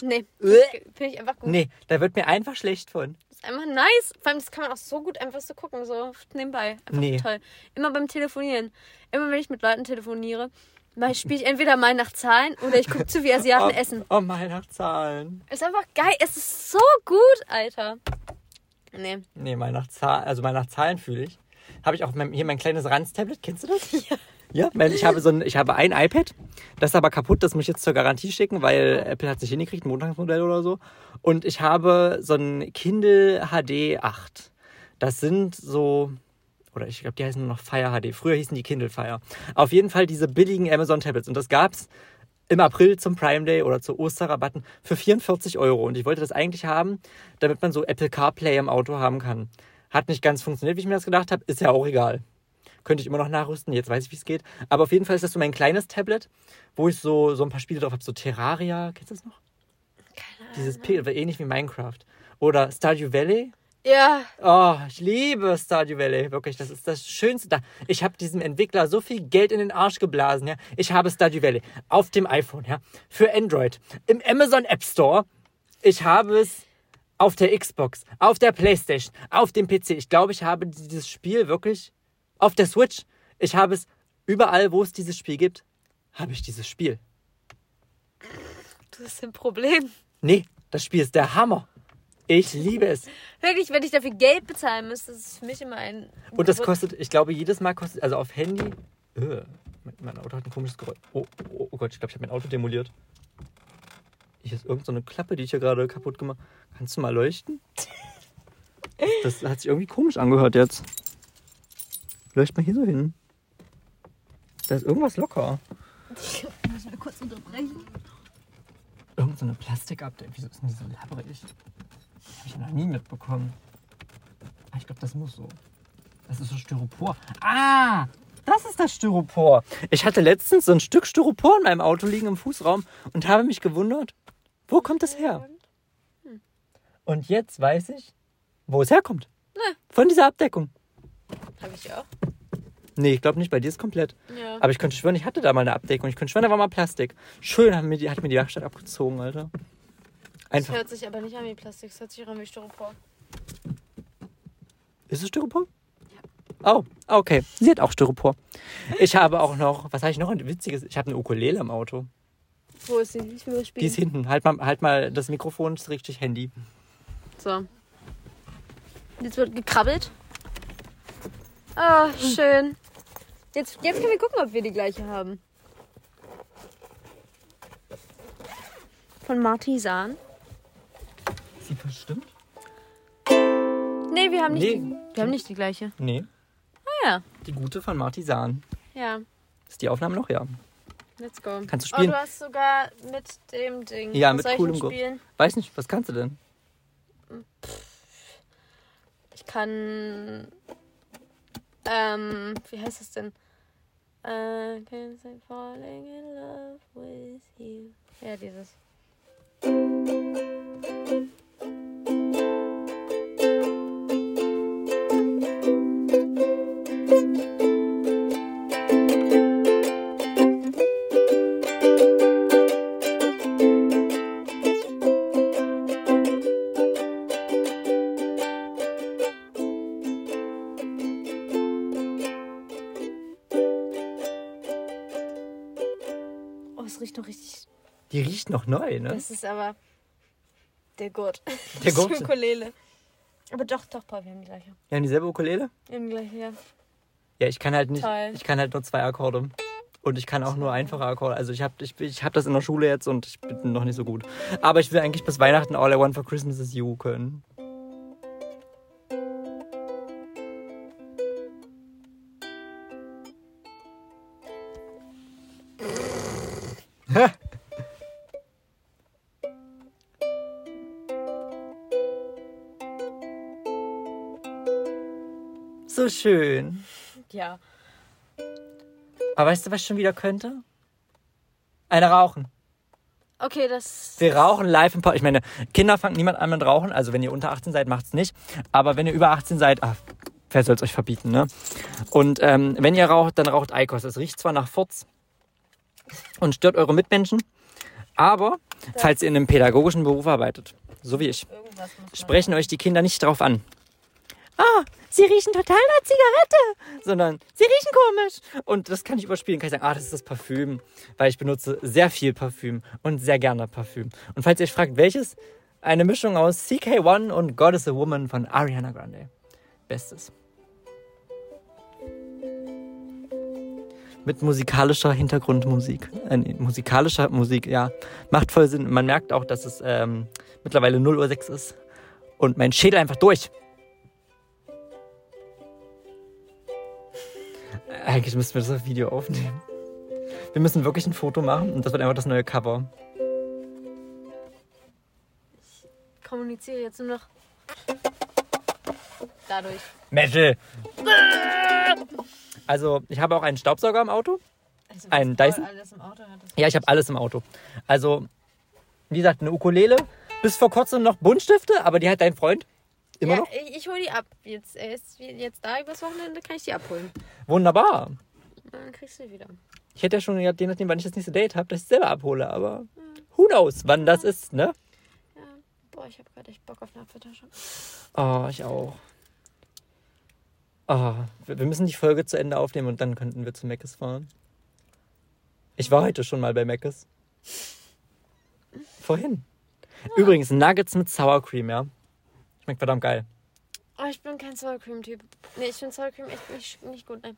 Nee, 0.03 0.27
finde 0.41 1.13
ich 1.13 1.19
einfach 1.21 1.37
gut. 1.37 1.49
Nee, 1.51 1.69
da 1.89 2.01
wird 2.01 2.17
mir 2.17 2.27
einfach 2.27 2.55
schlecht 2.55 2.91
von. 2.91 3.17
Das 3.31 3.39
ist 3.39 3.45
einfach 3.47 3.67
nice. 3.67 4.13
Vor 4.21 4.31
allem, 4.31 4.39
das 4.41 4.51
kann 4.51 4.63
man 4.65 4.73
auch 4.73 4.77
so 4.77 5.03
gut 5.03 5.19
einfach 5.21 5.41
so 5.41 5.55
gucken, 5.55 5.85
so 5.87 6.13
nebenbei. 6.35 6.73
Einfach 6.87 6.93
Nee. 6.93 7.17
toll. 7.17 7.39
Immer 7.75 7.91
beim 7.93 8.07
Telefonieren. 8.09 8.73
Immer 9.11 9.31
wenn 9.31 9.39
ich 9.41 9.49
mit 9.49 9.63
Leuten 9.63 9.85
telefoniere, 9.85 10.51
spiele 11.15 11.37
ich 11.37 11.47
entweder 11.47 11.77
mal 11.77 11.95
nach 11.95 12.13
Zahlen 12.13 12.55
oder 12.67 12.79
ich 12.79 12.91
gucke 12.91 13.07
zu, 13.07 13.23
wie 13.23 13.33
Asiaten 13.33 13.69
oh, 13.75 13.81
essen. 13.81 14.05
Oh, 14.11 14.21
mal 14.21 14.49
nach 14.49 14.67
Zahlen. 14.67 15.43
Ist 15.51 15.63
einfach 15.63 15.85
geil. 15.95 16.15
Es 16.21 16.37
ist 16.37 16.71
so 16.73 16.81
gut, 17.07 17.19
Alter. 17.49 17.97
Nee. 18.93 19.19
Nee, 19.35 19.57
mal 19.57 19.73
nach 19.73 19.87
Zahlen, 19.89 20.25
also 20.25 20.43
mal 20.43 20.53
nach 20.53 20.67
Zahlen 20.67 20.99
fühle 20.99 21.25
ich. 21.25 21.39
Habe 21.85 21.97
ich 21.97 22.05
auch 22.05 22.15
mein, 22.15 22.33
hier 22.33 22.45
mein 22.45 22.59
kleines 22.59 22.85
Ranz-Tablet, 22.85 23.43
kennst 23.43 23.65
du 23.65 23.69
das? 23.69 23.93
Ja. 24.11 24.17
Ja, 24.53 24.71
weil 24.75 24.93
ich 24.93 25.05
habe 25.05 25.21
so 25.21 25.29
ein, 25.29 25.43
ich 25.43 25.57
habe 25.57 25.75
ein 25.75 25.93
iPad, 25.93 26.35
das 26.79 26.91
ist 26.91 26.95
aber 26.95 27.11
kaputt, 27.11 27.43
das 27.43 27.55
muss 27.55 27.63
ich 27.63 27.69
jetzt 27.69 27.83
zur 27.83 27.93
Garantie 27.93 28.31
schicken, 28.31 28.63
weil 28.63 29.05
Apple 29.05 29.29
hat 29.29 29.41
sich 29.41 29.51
hingekriegt, 29.51 29.85
ein 29.85 29.89
Montagsmodell 29.89 30.41
oder 30.41 30.63
so. 30.63 30.79
Und 31.21 31.45
ich 31.45 31.61
habe 31.61 32.19
so 32.23 32.35
ein 32.35 32.73
Kindle 32.73 33.49
HD 33.51 34.03
8. 34.03 34.53
Das 34.99 35.21
sind 35.21 35.55
so, 35.55 36.13
oder 36.75 36.87
ich 36.87 37.01
glaube, 37.01 37.17
die 37.17 37.25
heißen 37.25 37.41
nur 37.41 37.49
noch 37.49 37.59
Fire 37.59 37.91
HD. 37.91 38.15
Früher 38.15 38.37
hießen 38.37 38.55
die 38.55 38.63
Kindle 38.63 38.89
Fire. 38.89 39.21
Auf 39.55 39.73
jeden 39.73 39.91
Fall 39.91 40.07
diese 40.07 40.29
billigen 40.29 40.73
Amazon 40.73 41.01
Tablets. 41.01 41.29
Und 41.29 41.37
das 41.37 41.49
gab's 41.49 41.89
im 42.49 42.61
April 42.61 42.97
zum 42.97 43.17
Prime 43.17 43.45
Day 43.45 43.63
oder 43.63 43.81
zu 43.81 43.99
Osterrabatten 43.99 44.65
für 44.83 44.97
44 44.97 45.59
Euro. 45.59 45.85
Und 45.85 45.97
ich 45.97 46.05
wollte 46.05 46.21
das 46.21 46.33
eigentlich 46.33 46.65
haben, 46.65 47.01
damit 47.41 47.61
man 47.61 47.73
so 47.73 47.85
Apple 47.85 48.09
CarPlay 48.09 48.57
im 48.57 48.69
Auto 48.69 48.99
haben 48.99 49.19
kann. 49.19 49.49
Hat 49.97 50.09
nicht 50.09 50.21
ganz 50.21 50.43
funktioniert, 50.43 50.77
wie 50.77 50.81
ich 50.81 50.87
mir 50.87 50.93
das 50.93 51.07
gedacht 51.07 51.33
habe. 51.33 51.43
Ist 51.47 51.63
ja 51.63 51.71
auch 51.71 51.87
egal. 51.87 52.21
Könnte 52.85 53.01
ich 53.01 53.07
immer 53.07 53.17
noch 53.17 53.29
nachrüsten. 53.29 53.73
Jetzt 53.73 53.89
weiß 53.89 54.05
ich, 54.05 54.13
wie 54.13 54.17
es 54.17 54.27
geht. 54.27 54.43
Aber 54.69 54.83
auf 54.83 54.93
jeden 54.93 55.07
Fall 55.07 55.17
ist 55.17 55.23
das 55.23 55.33
so 55.33 55.39
mein 55.39 55.53
kleines 55.53 55.89
Tablet, 55.89 56.29
wo 56.77 56.87
ich 56.89 56.99
so, 56.99 57.35
so 57.35 57.45
ein 57.45 57.49
paar 57.49 57.61
Spiele 57.61 57.81
drauf 57.81 57.93
habe. 57.93 58.05
So 58.05 58.13
Terraria, 58.13 58.93
kennst 58.93 59.11
du 59.11 59.15
das 59.15 59.25
noch? 59.25 59.41
Keine 60.15 60.51
Ahnung. 60.51 60.55
Dieses 60.59 60.77
P 60.77 60.97
ähnlich 60.97 61.39
wie 61.39 61.47
Minecraft. 61.47 61.97
Oder 62.41 62.71
Stardew 62.71 63.15
Valley. 63.15 63.53
Ja, 63.87 64.23
Oh, 64.43 64.77
ich 64.87 65.01
liebe 65.01 65.57
Stardew 65.57 65.97
Valley. 65.97 66.31
Wirklich, 66.31 66.59
das 66.59 66.69
ist 66.69 66.87
das 66.87 67.07
Schönste 67.07 67.49
da. 67.49 67.61
Ich 67.87 68.05
habe 68.05 68.19
diesem 68.19 68.43
Entwickler 68.43 68.87
so 68.87 69.01
viel 69.01 69.23
Geld 69.23 69.51
in 69.51 69.61
den 69.61 69.71
Arsch 69.71 69.99
geblasen. 69.99 70.47
Ja. 70.47 70.57
Ich 70.77 70.93
habe 70.93 71.11
Stardew 71.11 71.41
Valley 71.41 71.63
auf 71.89 72.11
dem 72.11 72.27
iPhone, 72.27 72.65
ja, 72.65 72.81
für 73.09 73.33
Android, 73.33 73.81
im 74.07 74.21
Amazon 74.27 74.67
App 74.67 74.85
Store. 74.85 75.25
Ich 75.81 76.03
habe 76.03 76.37
es 76.39 76.66
auf 77.19 77.37
der 77.37 77.57
Xbox, 77.57 78.05
auf 78.19 78.39
der 78.39 78.53
Playstation, 78.53 79.15
auf 79.31 79.53
dem 79.53 79.67
PC. 79.67 79.91
Ich 79.91 80.09
glaube, 80.09 80.33
ich 80.33 80.43
habe 80.43 80.67
dieses 80.67 81.09
Spiel 81.09 81.49
wirklich 81.49 81.93
auf 82.39 82.55
der 82.55 82.67
Switch. 82.67 83.03
Ich 83.39 83.55
habe 83.55 83.75
es 83.75 83.87
überall, 84.27 84.73
wo 84.73 84.83
es 84.83 84.93
dieses 84.93 85.17
Spiel 85.17 85.37
gibt, 85.37 85.65
habe 86.13 86.33
ich 86.33 86.43
dieses 86.43 86.67
Spiel. 86.67 86.99
das 88.91 89.01
ist 89.01 89.25
ein 89.25 89.33
Problem. 89.33 89.91
Nee, 90.21 90.45
das 90.71 90.85
Spiel 90.85 91.01
ist 91.01 91.15
der 91.15 91.35
Hammer. 91.35 91.69
Ich 92.29 92.55
liebe 92.55 92.87
es. 92.87 93.07
Wirklich, 93.41 93.71
wenn 93.71 93.83
ich 93.83 93.93
dafür 93.93 94.11
Geld 94.11 94.47
bezahlen 94.47 94.89
müsste, 94.89 95.13
das 95.13 95.21
ist 95.21 95.39
für 95.39 95.47
mich 95.47 95.63
immer 95.63 95.77
ein. 95.77 96.11
Und 96.33 96.49
das 96.49 96.61
kostet, 96.61 96.93
ich 96.95 97.09
glaube, 97.09 97.33
jedes 97.33 97.61
Mal 97.61 97.75
kostet, 97.75 98.03
also 98.03 98.17
auf 98.17 98.35
Handy. 98.35 98.71
Mein, 99.15 99.95
mein 100.01 100.19
Auto 100.19 100.37
hat 100.37 100.45
ein 100.45 100.51
komisches 100.51 100.77
Geräusch. 100.77 100.99
Oh, 101.13 101.25
oh, 101.51 101.69
oh 101.71 101.77
Gott, 101.77 101.93
ich 101.93 102.01
glaube, 102.01 102.11
ich 102.11 102.17
habe 102.17 102.27
mein 102.27 102.31
Auto 102.31 102.49
demoliert. 102.49 102.91
Hier 104.47 104.57
ist 104.57 104.65
irgendeine 104.65 105.01
so 105.01 105.05
Klappe, 105.05 105.35
die 105.35 105.43
ich 105.43 105.51
hier 105.51 105.59
gerade 105.59 105.89
kaputt 105.89 106.19
gemacht 106.19 106.39
Kannst 106.79 106.97
du 106.97 107.01
mal 107.01 107.13
leuchten? 107.13 107.61
Das 109.23 109.43
hat 109.43 109.61
sich 109.61 109.67
irgendwie 109.67 109.87
komisch 109.87 110.17
angehört 110.17 110.55
jetzt. 110.55 110.83
Leucht 112.33 112.57
mal 112.57 112.63
hier 112.63 112.75
so 112.75 112.83
hin. 112.83 113.13
Da 114.69 114.77
ist 114.77 114.87
irgendwas 114.87 115.19
locker. 115.19 115.59
Ich 116.17 116.47
muss 116.73 116.85
mal 116.87 116.97
kurz 116.97 117.21
unterbrechen. 117.21 117.85
Irgend 119.17 119.39
so 119.39 119.45
eine 119.45 119.55
Plastikupdate. 119.55 120.31
Wieso 120.35 120.47
ist 120.47 120.63
denn 120.63 120.71
die 120.71 120.75
so 120.75 120.85
labbrig? 120.85 121.43
Habe 121.43 122.47
ich 122.47 122.57
noch 122.57 122.71
nie 122.71 122.87
mitbekommen. 122.87 123.53
Ah, 124.71 124.77
ich 124.79 124.87
glaube, 124.87 125.01
das 125.01 125.15
muss 125.15 125.37
so. 125.37 125.47
Das 126.29 126.41
ist 126.41 126.49
so 126.49 126.57
Styropor. 126.57 127.17
Ah! 127.43 128.07
Das 128.47 128.65
ist 128.65 128.81
das 128.81 128.95
Styropor. 128.95 129.63
Ich 129.91 130.07
hatte 130.07 130.23
letztens 130.23 130.65
so 130.65 130.73
ein 130.73 130.81
Stück 130.81 131.07
Styropor 131.07 131.59
in 131.59 131.65
meinem 131.65 131.81
Auto 131.83 132.07
liegen 132.07 132.29
im 132.29 132.39
Fußraum 132.39 132.85
und 133.13 133.29
habe 133.29 133.45
mich 133.45 133.61
gewundert, 133.61 134.15
wo 134.69 134.81
kommt 134.81 135.03
das 135.03 135.19
her? 135.19 135.49
Und 137.05 137.29
jetzt 137.29 137.61
weiß 137.61 137.91
ich, 137.91 138.15
wo 138.67 138.83
es 138.83 138.91
herkommt. 138.91 139.29
Von 139.91 140.09
dieser 140.09 140.27
Abdeckung. 140.27 140.71
Habe 141.63 141.73
ich 141.75 141.93
auch. 141.93 142.05
Nee, 142.97 143.15
ich 143.15 143.21
glaube 143.21 143.39
nicht, 143.39 143.51
bei 143.51 143.61
dir 143.61 143.69
ist 143.69 143.79
komplett. 143.79 144.17
Ja. 144.39 144.57
Aber 144.61 144.71
ich 144.71 144.79
könnte 144.79 144.97
schwören, 144.97 145.15
ich 145.15 145.25
hatte 145.25 145.41
da 145.41 145.53
mal 145.53 145.61
eine 145.61 145.75
Abdeckung. 145.75 146.09
Ich 146.09 146.17
könnte 146.17 146.33
schwören, 146.33 146.45
da 146.45 146.51
war 146.51 146.57
mal 146.57 146.69
Plastik. 146.69 147.15
Schön 147.41 147.77
haben 147.77 147.89
mir 147.89 147.99
die, 147.99 148.11
hat 148.11 148.23
mir 148.23 148.29
die 148.29 148.37
Werkstatt 148.37 148.65
abgezogen, 148.65 149.21
Alter. 149.21 149.51
Das 149.53 150.51
Einfach. 150.51 150.75
hört 150.75 150.89
sich 150.89 151.07
aber 151.07 151.21
nicht 151.21 151.37
an 151.37 151.45
wie 151.45 151.55
Plastik, 151.55 151.91
es 151.91 152.01
hört 152.01 152.11
sich 152.11 152.27
an 152.27 152.39
wie 152.39 152.47
Styropor. 152.47 152.95
Ist 155.09 155.23
es 155.23 155.29
Styropor? 155.29 155.67
Oh, 156.65 156.85
okay. 157.07 157.43
Sie 157.61 157.71
hat 157.71 157.81
auch 157.81 157.93
Styropor. 157.93 158.35
Ich 158.99 159.15
habe 159.15 159.41
auch 159.41 159.57
noch, 159.57 159.93
was 159.93 160.03
habe 160.03 160.11
ich 160.11 160.19
noch 160.19 160.31
ein 160.31 160.47
witziges? 160.47 160.83
Ich 160.85 160.97
habe 160.97 161.11
eine 161.11 161.19
Ukulele 161.19 161.61
im 161.61 161.71
Auto. 161.71 162.07
Wo 162.87 162.99
ist 162.99 163.13
sie? 163.13 163.19
Ich 163.19 163.47
will 163.47 163.55
was 163.55 163.61
Die 163.63 163.67
spielen. 163.67 163.87
ist 163.87 163.97
hinten. 163.97 164.29
Halt 164.29 164.45
mal, 164.45 164.59
halt 164.61 164.83
mal 164.83 165.11
das 165.11 165.29
Mikrofon 165.29 165.75
ist 165.75 165.89
richtig 165.91 166.21
Handy. 166.21 166.51
So. 167.39 167.65
Jetzt 169.21 169.37
wird 169.37 169.55
gekrabbelt. 169.55 170.11
Ah, 171.75 172.11
schön. 172.19 172.77
Jetzt, 173.55 173.79
jetzt 173.83 173.97
können 174.01 174.11
wir 174.11 174.19
gucken, 174.19 174.39
ob 174.43 174.53
wir 174.53 174.63
die 174.63 174.73
gleiche 174.73 175.07
haben. 175.07 175.41
Von 179.25 179.41
Martisan. 179.41 180.17
Sie 181.61 181.75
verstimmt? 181.75 182.27
Nee, 184.13 184.31
wir 184.31 184.43
haben 184.43 184.55
nicht, 184.55 184.63
Nee. 184.65 184.77
Die, 184.77 185.15
wir 185.17 185.23
haben 185.23 185.31
nicht 185.31 185.49
die 185.49 185.55
gleiche. 185.55 185.93
Nee. 185.99 186.25
Ah 186.85 187.07
ja. 187.09 187.23
Die 187.47 187.53
gute 187.53 187.83
von 187.83 187.97
Martisan. 187.97 188.63
Ja, 188.95 189.19
Ist 189.69 189.83
die 189.83 189.89
Aufnahme 189.89 190.15
noch? 190.15 190.31
Ja. 190.31 190.47
Let's 191.19 191.41
go. 191.43 191.63
Kannst 191.67 191.87
du 191.91 191.95
Oh, 191.95 191.99
spielen? 191.99 192.11
du 192.11 192.17
hast 192.19 192.39
sogar 192.39 192.91
mit 193.11 193.25
dem 193.53 193.85
Ding. 193.85 194.15
Ja, 194.15 194.37
Was 194.37 194.45
mit 194.45 194.57
coolem 194.57 194.79
Go- 194.79 194.91
spielen? 194.91 195.21
Weiß 195.37 195.57
nicht, 195.57 195.77
was 195.77 195.87
kannst 195.89 196.09
du 196.09 196.13
denn? 196.13 196.39
Ich 199.35 199.45
kann. 199.47 200.49
Ähm, 201.85 202.55
wie 202.71 202.81
heißt 202.81 203.01
das 203.01 203.11
denn? 203.11 203.33
I 204.25 204.83
can't 204.91 205.17
say 205.23 205.39
falling 205.47 206.05
in 206.05 206.35
love 206.35 206.81
with 206.95 207.43
you. 207.59 207.91
Ja, 208.21 208.37
dieses. 208.37 208.69
Die 238.49 238.53
riecht 238.53 238.67
noch 238.67 238.67
neu, 238.67 239.01
ne? 239.01 239.09
Das 239.11 239.31
ist 239.31 239.45
aber 239.45 239.75
der 240.99 241.11
Gurt. 241.11 241.43
Der 241.85 241.93
Die 241.93 241.97
Gurt. 241.97 242.21
Ukulele. 242.23 242.73
Aber 243.53 243.65
doch, 243.65 243.85
doch, 243.87 244.07
Paul, 244.07 244.25
wir 244.25 244.33
haben 244.33 244.41
die 244.41 244.47
gleiche. 244.47 244.73
Wir 244.89 244.97
haben 244.97 245.03
dieselbe 245.03 245.27
Ukulele? 245.27 245.71
Wir 245.89 245.97
haben 245.97 246.05
die 246.07 246.11
gleiche, 246.17 246.37
ja. 246.37 246.53
Ja, 247.41 247.49
ich 247.49 247.59
kann 247.59 247.75
halt 247.75 247.91
nicht. 247.91 248.03
Toll. 248.03 248.31
Ich 248.35 248.45
kann 248.45 248.59
halt 248.59 248.73
nur 248.73 248.83
zwei 248.83 249.03
Akkorde. 249.03 249.49
Und 250.03 250.19
ich 250.19 250.27
kann 250.27 250.45
auch 250.45 250.57
nur 250.57 250.73
einfache 250.73 251.05
Akkorde. 251.05 251.37
Also 251.37 251.53
ich 251.53 251.63
habe 251.63 251.75
ich, 251.81 252.01
ich 252.01 252.23
hab 252.25 252.33
das 252.33 252.47
in 252.47 252.53
der 252.55 252.61
Schule 252.61 252.87
jetzt 252.87 253.09
und 253.09 253.27
ich 253.27 253.41
bin 253.41 253.73
noch 253.73 253.85
nicht 253.85 253.97
so 253.97 254.05
gut. 254.05 254.23
Aber 254.63 254.81
ich 254.81 254.93
will 254.93 255.01
eigentlich 255.01 255.25
bis 255.25 255.39
Weihnachten 255.41 255.75
All 255.75 255.93
I 255.93 255.99
Want 255.99 256.15
for 256.15 256.25
Christmas 256.25 256.59
is 256.61 256.73
You 256.75 256.97
können. 256.97 257.43
Schön. 276.27 276.85
Ja. 277.31 277.59
Aber 279.37 279.51
weißt 279.51 279.67
du, 279.67 279.71
was 279.71 279.81
ich 279.81 279.87
schon 279.87 279.97
wieder 279.97 280.13
könnte? 280.13 280.53
Eine 281.89 282.11
rauchen. 282.11 282.49
Okay, 283.39 283.69
das. 283.69 284.17
Wir 284.19 284.35
rauchen 284.35 284.67
live 284.67 284.95
im 284.95 285.03
Podcast. 285.03 285.19
Ich 285.19 285.23
meine, 285.23 285.41
Kinder 285.73 285.99
fangen 285.99 286.17
niemand 286.17 286.39
an 286.39 286.51
mit 286.51 286.65
Rauchen. 286.65 286.91
Also 286.91 287.13
wenn 287.13 287.23
ihr 287.23 287.33
unter 287.33 287.53
18 287.53 287.73
seid, 287.73 287.87
macht's 287.87 288.13
nicht. 288.13 288.35
Aber 288.73 288.97
wenn 288.97 289.07
ihr 289.07 289.13
über 289.13 289.31
18 289.31 289.59
seid, 289.59 289.83
ach, 289.83 289.97
wer 290.51 290.65
soll's 290.65 290.83
euch 290.83 290.93
verbieten, 290.93 291.31
ne? 291.31 291.47
Und 292.11 292.39
ähm, 292.43 292.77
wenn 292.81 292.95
ihr 292.95 293.07
raucht, 293.07 293.39
dann 293.39 293.47
raucht 293.47 293.73
Eikos. 293.73 294.05
Es 294.05 294.17
riecht 294.17 294.41
zwar 294.41 294.53
nach 294.53 294.69
Furz 294.69 295.07
und 296.41 296.55
stört 296.55 296.77
eure 296.77 296.95
Mitmenschen, 296.95 297.43
aber 298.17 298.57
falls 298.97 299.23
ihr 299.23 299.29
in 299.29 299.37
einem 299.37 299.47
pädagogischen 299.47 300.03
Beruf 300.03 300.27
arbeitet, 300.27 300.75
so 301.03 301.21
wie 301.21 301.29
ich, 301.29 301.47
sprechen 302.15 302.55
euch 302.55 302.69
die 302.69 302.79
Kinder 302.79 303.03
nicht 303.03 303.23
drauf 303.23 303.43
an. 303.43 303.61
Ah, 304.59 304.85
sie 305.11 305.23
riechen 305.25 305.53
total 305.53 305.77
nach 305.77 306.05
Zigarette, 306.05 307.05
sondern 307.05 307.39
sie 307.55 307.65
riechen 307.65 307.91
komisch. 307.93 308.65
Und 308.65 308.89
das 308.89 309.05
kann 309.05 309.19
ich 309.19 309.25
überspielen. 309.25 309.61
Kann 309.61 309.67
ich 309.67 309.73
sagen, 309.73 309.83
ah, 309.83 309.95
das 309.95 310.05
ist 310.05 310.13
das 310.13 310.23
Parfüm, 310.23 310.81
weil 311.19 311.29
ich 311.29 311.39
benutze 311.39 311.79
sehr 311.83 312.11
viel 312.11 312.33
Parfüm 312.33 312.83
und 313.03 313.19
sehr 313.19 313.39
gerne 313.39 313.69
Parfüm. 313.69 314.09
Und 314.35 314.43
falls 314.43 314.61
ihr 314.61 314.65
euch 314.65 314.73
fragt, 314.73 314.97
welches, 314.97 315.37
eine 315.83 316.05
Mischung 316.05 316.37
aus 316.37 316.69
CK1 316.69 317.31
und 317.31 317.57
God 317.57 317.75
is 317.75 317.87
a 317.87 317.95
Woman 317.95 318.29
von 318.29 318.47
Ariana 318.47 318.93
Grande. 318.93 319.29
Bestes. 319.89 320.33
Mit 324.25 324.43
musikalischer 324.43 325.13
Hintergrundmusik. 325.13 326.11
Äh, 326.29 326.39
musikalischer 326.59 327.29
Musik, 327.29 327.67
ja. 327.67 327.93
Macht 328.31 328.51
voll 328.51 328.67
Sinn. 328.67 328.91
Man 328.91 329.07
merkt 329.07 329.33
auch, 329.33 329.45
dass 329.45 329.65
es 329.65 329.81
ähm, 329.85 330.27
mittlerweile 330.65 330.99
0.06 330.99 331.49
Uhr 331.51 331.55
ist. 331.55 331.77
Und 332.39 332.59
mein 332.59 332.73
Schädel 332.73 332.99
einfach 332.99 333.17
durch. 333.17 333.51
Eigentlich 338.07 338.37
müssten 338.37 338.55
wir 338.55 338.63
das 338.63 338.71
auf 338.71 338.87
Video 338.87 339.09
aufnehmen. 339.09 339.61
Wir 340.53 340.63
müssen 340.63 340.85
wirklich 340.85 341.07
ein 341.07 341.13
Foto 341.13 341.43
machen 341.43 341.73
und 341.73 341.85
das 341.85 341.93
wird 341.93 342.01
einfach 342.01 342.15
das 342.15 342.25
neue 342.25 342.45
Cover. 342.45 342.85
kommuniziere 346.27 346.79
jetzt 346.79 346.99
nur 347.01 347.09
noch 347.09 347.21
dadurch. 349.49 349.81
Metal! 350.11 350.57
Also, 352.67 353.03
ich 353.09 353.21
habe 353.21 353.37
auch 353.37 353.43
einen 353.43 353.57
Staubsauger 353.57 354.01
im 354.01 354.09
Auto. 354.09 354.39
Also, 354.89 355.09
Ein 355.11 355.39
was 355.39 355.57
Dyson? 355.57 356.01
Auto 356.01 356.23
Ja, 356.57 356.69
ich 356.69 356.77
habe 356.77 356.87
alles 356.89 357.09
im 357.09 357.17
Auto. 357.17 357.43
Also, 357.87 358.27
wie 359.09 359.19
gesagt, 359.19 359.41
eine 359.41 359.51
Ukulele. 359.51 359.97
Bis 360.43 360.57
vor 360.57 360.71
kurzem 360.71 361.03
noch 361.03 361.17
Buntstifte, 361.17 361.85
aber 361.85 361.99
die 361.99 362.09
hat 362.09 362.21
dein 362.21 362.35
Freund. 362.35 362.67
Immer 363.21 363.35
ja, 363.35 363.39
noch? 363.41 363.51
Ich, 363.51 363.77
ich 363.77 363.89
hole 363.89 364.01
die 364.01 364.11
ab. 364.11 364.27
Jetzt, 364.45 364.77
er 364.77 364.95
ist 364.95 365.19
jetzt 365.19 365.65
da 365.65 365.81
übers 365.81 366.03
Wochenende, 366.03 366.41
kann 366.41 366.57
ich 366.57 366.65
die 366.65 366.73
abholen. 366.73 367.11
Wunderbar. 367.47 368.11
Dann 368.71 368.93
kriegst 368.93 369.19
du 369.19 369.25
die 369.25 369.33
wieder. 369.33 369.47
Ich 369.95 370.03
hätte 370.03 370.17
ja 370.17 370.21
schon, 370.21 370.39
gedacht, 370.39 370.61
je 370.61 370.67
nachdem, 370.67 370.89
wann 370.89 370.99
ich 370.99 371.05
das 371.05 371.15
nächste 371.15 371.33
Date 371.33 371.57
habe, 371.57 371.69
dass 371.69 371.79
ich 371.79 371.85
es 371.85 371.89
selber 371.89 372.09
abhole, 372.09 372.51
aber 372.51 372.85
who 373.37 373.47
knows, 373.47 373.87
wann 373.87 374.05
das 374.05 374.25
ist, 374.25 374.53
ne? 374.53 374.73
Ja. 375.35 375.43
Boah, 375.91 376.07
ich 376.07 376.19
habe 376.19 376.29
gerade 376.35 376.51
echt 376.51 376.65
Bock 376.67 376.83
auf 376.83 376.91
eine 376.95 377.03
Apfeltasche. 377.03 377.47
Oh, 378.15 378.47
ich 378.51 378.63
auch. 378.63 378.95
Oh, 380.89 381.15
wir 381.47 381.59
wir 381.59 381.67
müssen 381.67 381.87
die 381.87 381.95
Folge 381.95 382.27
zu 382.27 382.39
Ende 382.39 382.59
aufnehmen 382.59 382.89
und 382.89 383.01
dann 383.01 383.15
könnten 383.15 383.45
wir 383.45 383.55
zu 383.55 383.67
Meckes 383.67 383.97
fahren. 383.97 384.29
Ich 385.77 385.91
war 385.91 386.03
heute 386.03 386.25
schon 386.25 386.41
mal 386.41 386.55
bei 386.55 386.65
Meckes. 386.65 387.07
Vorhin. 389.01 389.45
Übrigens, 390.17 390.51
Nuggets 390.51 390.95
mit 390.95 391.09
Sour 391.09 391.43
Cream, 391.43 391.71
ja. 391.71 391.87
Schmeckt 392.67 392.81
verdammt 392.81 393.03
geil. 393.03 393.25
Oh, 393.97 394.07
ich 394.11 394.21
bin 394.21 394.39
kein 394.39 394.57
Sour 394.57 394.81
Cream 394.81 395.01
Typ. 395.01 395.23
Nee, 395.55 395.67
ich 395.67 395.77
finde 395.77 395.95
Sour 395.95 396.11
Cream 396.11 396.29
echt 396.29 396.51
nicht, 396.51 396.83
nicht 396.83 397.07
gut. 397.07 397.23
Nein. 397.23 397.37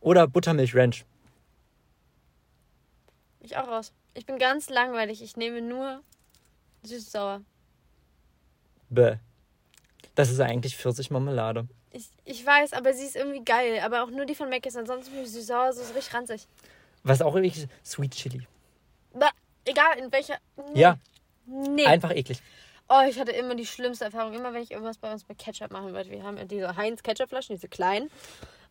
Oder 0.00 0.28
Buttermilch 0.28 0.76
Ranch. 0.76 1.04
Ich 3.40 3.56
auch 3.56 3.66
raus. 3.66 3.92
Ich 4.14 4.26
bin 4.26 4.38
ganz 4.38 4.70
langweilig. 4.70 5.22
Ich 5.22 5.36
nehme 5.36 5.60
nur 5.60 6.04
süß-sauer. 6.84 7.40
Bäh. 8.90 9.16
Das 10.14 10.30
ist 10.30 10.38
eigentlich 10.38 10.76
Pfirsichmarmelade. 10.76 11.66
Ich, 11.90 12.08
ich 12.24 12.46
weiß, 12.46 12.72
aber 12.72 12.94
sie 12.94 13.06
ist 13.06 13.16
irgendwie 13.16 13.42
geil. 13.44 13.80
Aber 13.84 14.04
auch 14.04 14.10
nur 14.10 14.24
die 14.24 14.36
von 14.36 14.48
Mac 14.50 14.64
ist. 14.64 14.76
Ansonsten 14.76 15.10
finde 15.10 15.26
ich 15.26 15.32
süß-sauer 15.32 15.72
so 15.72 15.82
richtig 15.94 16.14
ranzig. 16.14 16.46
Was 17.02 17.22
auch 17.22 17.34
irgendwie 17.34 17.66
Sweet 17.84 18.12
Chili. 18.12 18.46
Bah, 19.14 19.30
egal 19.64 19.98
in 19.98 20.12
welcher. 20.12 20.38
Nee. 20.72 20.80
Ja, 20.80 20.98
Nee. 21.46 21.86
einfach 21.86 22.12
eklig. 22.12 22.40
Oh, 22.92 23.02
ich 23.08 23.20
hatte 23.20 23.30
immer 23.30 23.54
die 23.54 23.66
schlimmste 23.66 24.04
Erfahrung. 24.06 24.34
Immer 24.34 24.52
wenn 24.52 24.62
ich 24.62 24.72
irgendwas 24.72 24.98
bei 24.98 25.12
uns 25.12 25.26
mit 25.28 25.38
Ketchup 25.38 25.70
machen 25.70 25.94
wollte. 25.94 26.10
Wir 26.10 26.24
haben 26.24 26.36
ja 26.36 26.44
diese 26.44 26.74
Heinz 26.76 27.02
Ketchupflaschen, 27.04 27.54
diese 27.54 27.68
kleinen. 27.68 28.10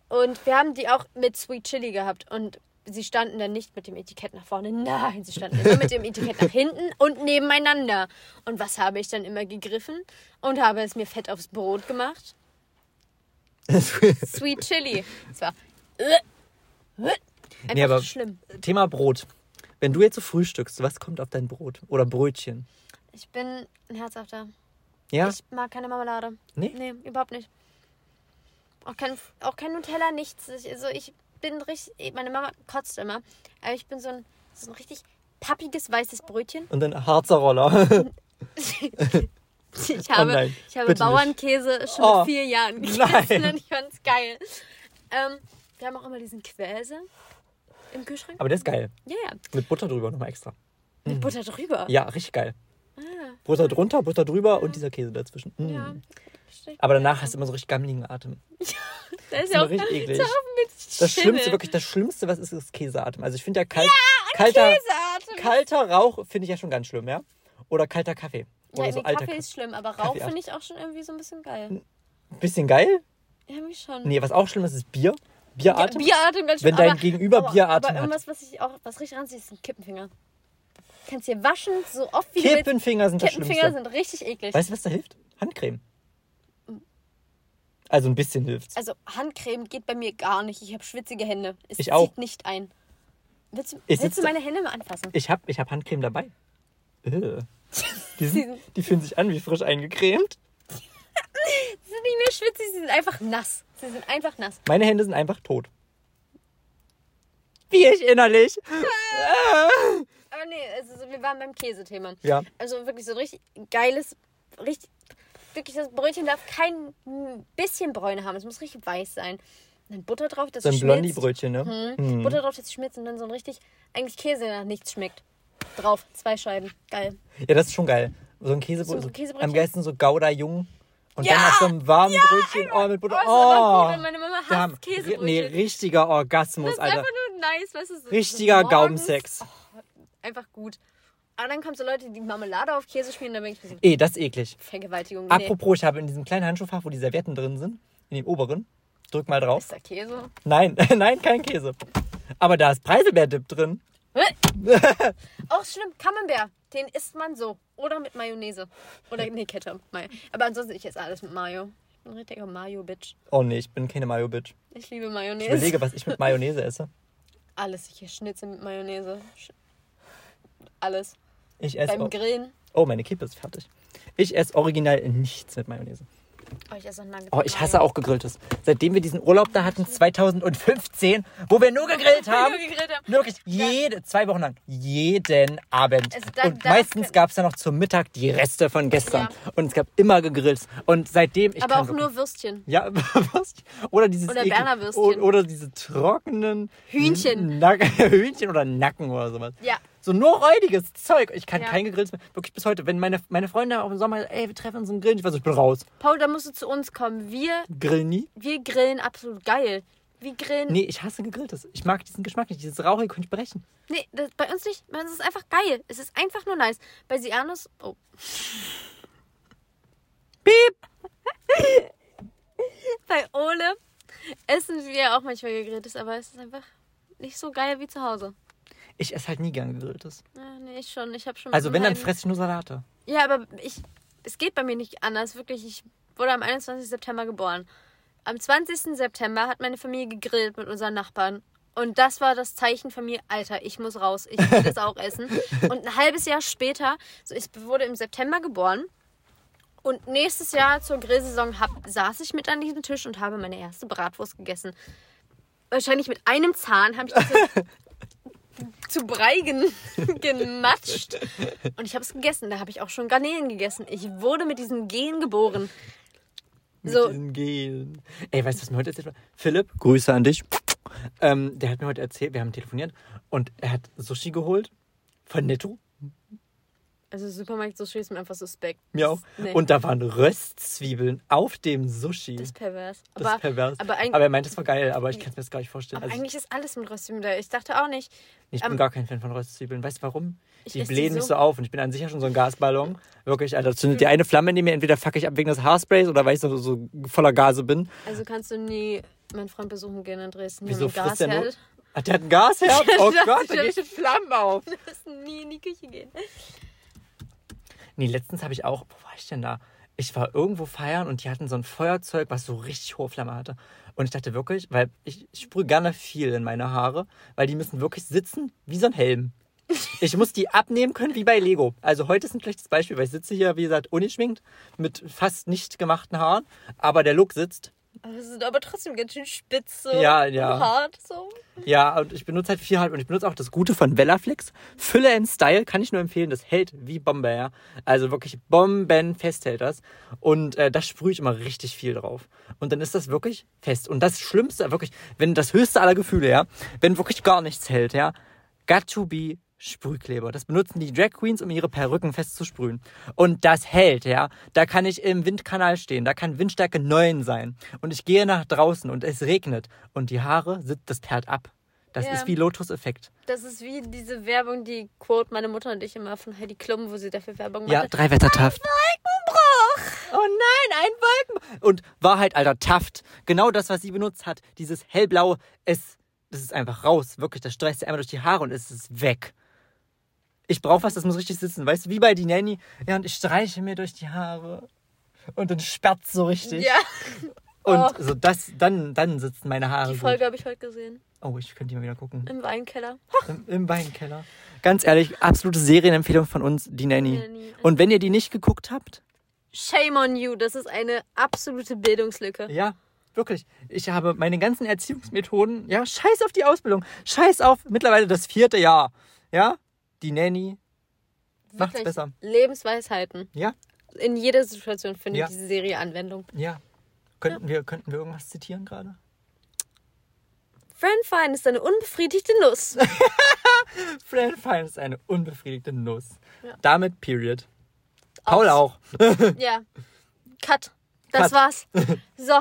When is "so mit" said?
266.83-267.11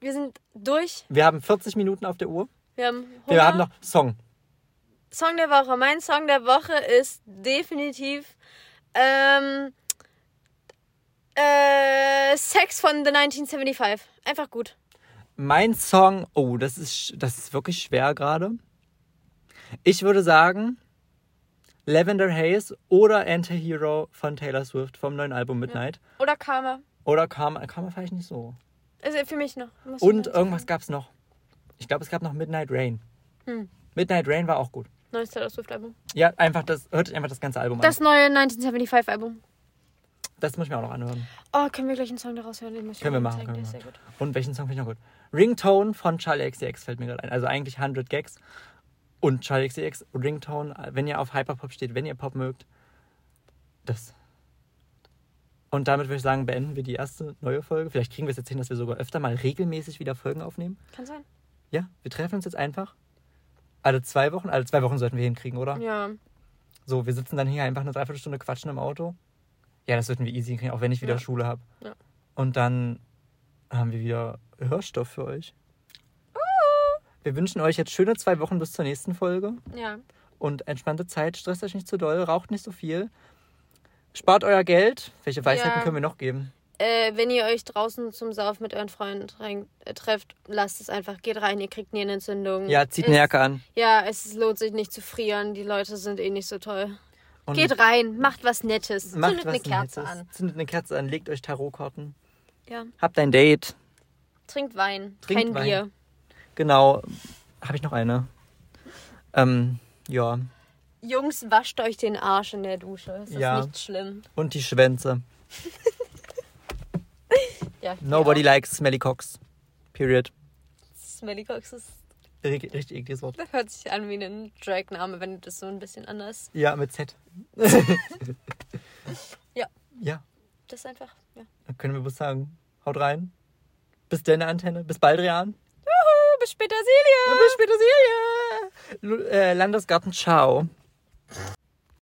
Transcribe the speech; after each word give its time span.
Wir 0.00 0.12
sind 0.12 0.38
durch. 0.54 1.04
Wir 1.08 1.24
haben 1.24 1.40
40 1.40 1.74
Minuten 1.76 2.04
auf 2.04 2.18
der 2.18 2.28
Uhr. 2.28 2.48
Wir 2.76 2.88
haben 2.88 3.06
Hunger. 3.26 3.36
Wir 3.36 3.44
haben 3.46 3.58
noch 3.58 3.70
Song. 3.80 4.16
Song 5.10 5.36
der 5.36 5.50
Woche. 5.50 5.76
Mein 5.76 6.00
Song 6.00 6.26
der 6.26 6.44
Woche 6.44 6.74
ist 6.98 7.22
definitiv 7.24 8.36
ähm, 8.94 9.72
äh, 11.34 12.36
Sex 12.36 12.80
von 12.80 13.04
The 13.04 13.12
1975. 13.12 14.06
Einfach 14.24 14.50
gut. 14.50 14.76
Mein 15.36 15.74
Song, 15.74 16.26
oh, 16.34 16.56
das 16.56 16.78
ist, 16.78 17.14
das 17.16 17.38
ist 17.38 17.52
wirklich 17.52 17.78
schwer 17.82 18.14
gerade. 18.14 18.50
Ich 19.84 20.02
würde 20.02 20.22
sagen 20.22 20.78
Lavender 21.86 22.30
Haze 22.30 22.76
oder 22.88 23.26
Anti-Hero 23.26 24.08
von 24.10 24.36
Taylor 24.36 24.64
Swift 24.64 24.98
vom 24.98 25.16
neuen 25.16 25.32
Album 25.32 25.58
Midnight. 25.58 26.00
Oder 26.18 26.36
Karma. 26.36 26.80
Oder 27.04 27.26
Karma, 27.28 27.64
Karma 27.66 27.90
vielleicht 27.90 28.12
nicht 28.12 28.26
so. 28.26 28.54
Also 29.02 29.16
für 29.24 29.36
mich 29.36 29.56
noch. 29.56 29.68
Und 30.00 30.26
irgendwas 30.26 30.66
gab 30.66 30.82
es 30.82 30.90
noch. 30.90 31.10
Ich 31.78 31.88
glaube, 31.88 32.04
es 32.04 32.10
gab 32.10 32.20
noch 32.20 32.32
Midnight 32.32 32.70
Rain. 32.70 33.00
Hm. 33.46 33.70
Midnight 33.94 34.28
Rain 34.28 34.46
war 34.46 34.58
auch 34.58 34.70
gut. 34.70 34.86
Neues 35.12 35.30
Taylor 35.30 35.48
Swift 35.50 35.72
Album. 35.72 35.94
Ja, 36.14 36.32
einfach 36.36 36.62
das, 36.64 36.88
hört 36.90 37.08
euch 37.08 37.14
einfach 37.16 37.28
das 37.28 37.40
ganze 37.40 37.60
Album 37.60 37.80
Das 37.80 37.98
an. 37.98 38.04
neue 38.04 38.24
1975 38.26 39.08
Album. 39.08 39.40
Das 40.40 40.56
muss 40.56 40.66
ich 40.66 40.70
mir 40.70 40.78
auch 40.78 40.82
noch 40.82 40.90
anhören. 40.92 41.26
Oh, 41.52 41.68
können 41.72 41.88
wir 41.88 41.96
gleich 41.96 42.10
einen 42.10 42.18
Song 42.18 42.36
daraus 42.36 42.60
hören? 42.60 42.74
Den 42.74 42.86
muss 42.86 42.98
ich 42.98 43.02
Können 43.02 43.14
wir 43.14 43.20
machen, 43.20 43.38
zeigen. 43.40 43.52
können 43.54 43.72
wir 43.72 43.80
gut. 43.80 43.94
Und 44.18 44.34
welchen 44.34 44.54
Song 44.54 44.68
finde 44.68 44.82
ich 44.82 44.86
noch 44.86 44.94
gut? 44.94 45.02
Ringtone 45.32 45.94
von 45.94 46.18
Charlie 46.18 46.48
XCX 46.50 46.84
fällt 46.84 47.00
mir 47.00 47.06
gerade 47.06 47.24
ein. 47.24 47.30
Also 47.30 47.46
eigentlich 47.46 47.78
100 47.78 48.08
Gags. 48.08 48.36
Und 49.20 49.40
Charlie 49.40 49.66
XCX, 49.68 50.06
Ringtone, 50.14 50.74
wenn 50.92 51.08
ihr 51.08 51.18
auf 51.20 51.34
Hyperpop 51.34 51.72
steht, 51.72 51.94
wenn 51.94 52.06
ihr 52.06 52.14
Pop 52.14 52.36
mögt, 52.36 52.66
das. 53.84 54.14
Und 55.70 55.88
damit 55.88 56.06
würde 56.06 56.16
ich 56.16 56.22
sagen, 56.22 56.46
beenden 56.46 56.76
wir 56.76 56.82
die 56.84 56.94
erste 56.94 57.34
neue 57.40 57.62
Folge. 57.62 57.90
Vielleicht 57.90 58.12
kriegen 58.12 58.26
wir 58.28 58.30
es 58.30 58.36
jetzt 58.36 58.48
hin, 58.48 58.58
dass 58.58 58.70
wir 58.70 58.76
sogar 58.76 58.96
öfter 58.98 59.18
mal 59.18 59.34
regelmäßig 59.34 59.98
wieder 59.98 60.14
Folgen 60.14 60.40
aufnehmen. 60.40 60.78
Kann 60.94 61.04
sein. 61.04 61.24
Ja, 61.70 61.88
wir 62.02 62.10
treffen 62.10 62.36
uns 62.36 62.44
jetzt 62.44 62.56
einfach. 62.56 62.94
Alle 63.82 64.02
zwei 64.02 64.32
Wochen, 64.32 64.48
alle 64.48 64.64
zwei 64.64 64.82
Wochen 64.82 64.98
sollten 64.98 65.16
wir 65.16 65.24
hinkriegen, 65.24 65.58
oder? 65.58 65.78
Ja. 65.78 66.10
So, 66.86 67.06
wir 67.06 67.12
sitzen 67.12 67.36
dann 67.36 67.46
hier 67.48 67.64
einfach 67.64 67.82
eine 67.82 67.92
Dreiviertelstunde 67.92 68.38
quatschen 68.38 68.70
im 68.70 68.78
Auto. 68.78 69.14
Ja, 69.86 69.96
das 69.96 70.06
sollten 70.06 70.24
wir 70.24 70.32
easy 70.32 70.50
hinkriegen, 70.50 70.74
auch 70.74 70.80
wenn 70.80 70.92
ich 70.92 71.00
wieder 71.02 71.14
Ja. 71.14 71.18
Schule 71.18 71.46
habe. 71.46 71.60
Ja. 71.80 71.92
Und 72.34 72.56
dann 72.56 72.98
haben 73.70 73.92
wir 73.92 74.00
wieder 74.00 74.38
Hörstoff 74.58 75.08
für 75.08 75.24
euch. 75.24 75.54
Wir 77.22 77.36
wünschen 77.36 77.60
euch 77.60 77.76
jetzt 77.76 77.90
schöne 77.90 78.14
zwei 78.14 78.38
Wochen 78.38 78.58
bis 78.58 78.72
zur 78.72 78.84
nächsten 78.84 79.14
Folge 79.14 79.52
Ja. 79.74 79.98
und 80.38 80.66
entspannte 80.68 81.06
Zeit. 81.06 81.36
Stresst 81.36 81.62
euch 81.64 81.74
nicht 81.74 81.86
zu 81.88 81.96
doll, 81.98 82.22
raucht 82.22 82.50
nicht 82.50 82.64
so 82.64 82.72
viel. 82.72 83.10
Spart 84.14 84.44
euer 84.44 84.64
Geld. 84.64 85.12
Welche 85.24 85.44
Weisheiten 85.44 85.78
Ja. 85.78 85.82
können 85.82 85.96
wir 85.96 86.00
noch 86.00 86.16
geben? 86.16 86.52
Äh, 86.78 87.16
wenn 87.16 87.28
ihr 87.30 87.44
euch 87.44 87.64
draußen 87.64 88.12
zum 88.12 88.32
Sauf 88.32 88.60
mit 88.60 88.72
euren 88.72 88.88
Freunden 88.88 89.26
rein, 89.40 89.66
äh, 89.84 89.94
trefft, 89.94 90.36
lasst 90.46 90.80
es 90.80 90.88
einfach. 90.88 91.20
Geht 91.22 91.36
rein, 91.42 91.60
ihr 91.60 91.68
kriegt 91.68 91.92
nie 91.92 92.02
eine 92.02 92.12
Entzündung. 92.12 92.68
Ja, 92.68 92.88
zieht 92.88 93.06
es, 93.06 93.08
eine 93.08 93.18
Jacke 93.18 93.40
an. 93.40 93.62
Ja, 93.74 94.04
es 94.06 94.34
lohnt 94.34 94.58
sich 94.58 94.72
nicht 94.72 94.92
zu 94.92 95.00
frieren. 95.02 95.54
Die 95.54 95.64
Leute 95.64 95.96
sind 95.96 96.20
eh 96.20 96.30
nicht 96.30 96.46
so 96.46 96.58
toll. 96.58 96.96
Und 97.46 97.54
Geht 97.56 97.78
rein, 97.80 98.18
macht 98.18 98.44
was 98.44 98.62
Nettes. 98.62 99.14
macht 99.16 99.30
Zündet 99.30 99.46
was 99.46 99.54
eine 99.54 99.62
Kerze 99.62 100.00
Nettes. 100.00 100.16
an. 100.18 100.28
Zündet 100.30 100.56
eine 100.56 100.66
Kerze 100.66 100.98
an, 100.98 101.08
legt 101.08 101.28
euch 101.30 101.42
Tarotkarten. 101.42 102.14
Ja. 102.68 102.84
Habt 103.00 103.18
ein 103.18 103.32
Date. 103.32 103.74
Trinkt 104.46 104.76
Wein, 104.76 105.16
Trinkt 105.22 105.44
kein 105.46 105.54
Wein. 105.54 105.64
Bier. 105.64 105.90
Genau. 106.54 107.02
Habe 107.60 107.74
ich 107.76 107.82
noch 107.82 107.92
eine? 107.92 108.28
Ähm, 109.32 109.78
ja. 110.08 110.38
Jungs, 111.00 111.46
wascht 111.50 111.80
euch 111.80 111.96
den 111.96 112.16
Arsch 112.16 112.54
in 112.54 112.62
der 112.62 112.76
Dusche. 112.76 113.12
Es 113.24 113.30
ist 113.30 113.38
Ja. 113.38 113.62
nicht 113.64 113.78
schlimm. 113.78 114.22
Und 114.36 114.54
die 114.54 114.62
Schwänze. 114.62 115.22
Ja, 117.88 117.96
Nobody 118.00 118.40
auch. 118.40 118.44
likes 118.46 118.70
smelly 118.72 118.98
cocks. 118.98 119.38
Period. 119.92 120.30
Smelly 120.96 121.44
Cox 121.44 121.72
ist, 121.72 121.88
Richtig, 122.44 122.72
richtig 122.72 122.98
ekliges 122.98 123.22
Wort. 123.22 123.36
das 123.38 123.52
hört 123.52 123.70
sich 123.70 123.90
an 123.90 124.08
wie 124.08 124.22
ein 124.24 124.52
Drag-Name, 124.64 125.18
wenn 125.18 125.32
du 125.32 125.38
das 125.38 125.58
so 125.58 125.66
ein 125.66 125.80
bisschen 125.80 126.04
anders. 126.06 126.50
Ja, 126.52 126.76
mit 126.76 126.92
Z. 126.92 127.16
Ja. 129.54 129.66
Ja, 130.00 130.22
Das 130.68 130.80
ist 130.80 130.86
einfach, 130.86 131.12
ja. 131.34 131.42
dann 131.66 131.76
können 131.78 131.94
wir 131.94 132.00
bloß 132.00 132.14
sagen. 132.16 132.56
Haut 132.84 132.96
rein. 132.98 133.32
Bis 134.08 134.22
deine 134.22 134.46
Antenne. 134.46 134.84
Bis 134.84 134.98
bald, 134.98 135.18
Rian. 135.18 135.54
Juhu, 135.78 136.38
bis 136.40 136.50
später, 136.52 136.76
Silja! 136.76 137.32
Und 137.32 137.40
bis 137.40 137.52
später, 137.54 137.72
Silja. 137.78 139.16
Lu- 139.16 139.24
Äh, 139.28 139.54
Landesgarten, 139.54 140.12
ciao. 140.12 140.68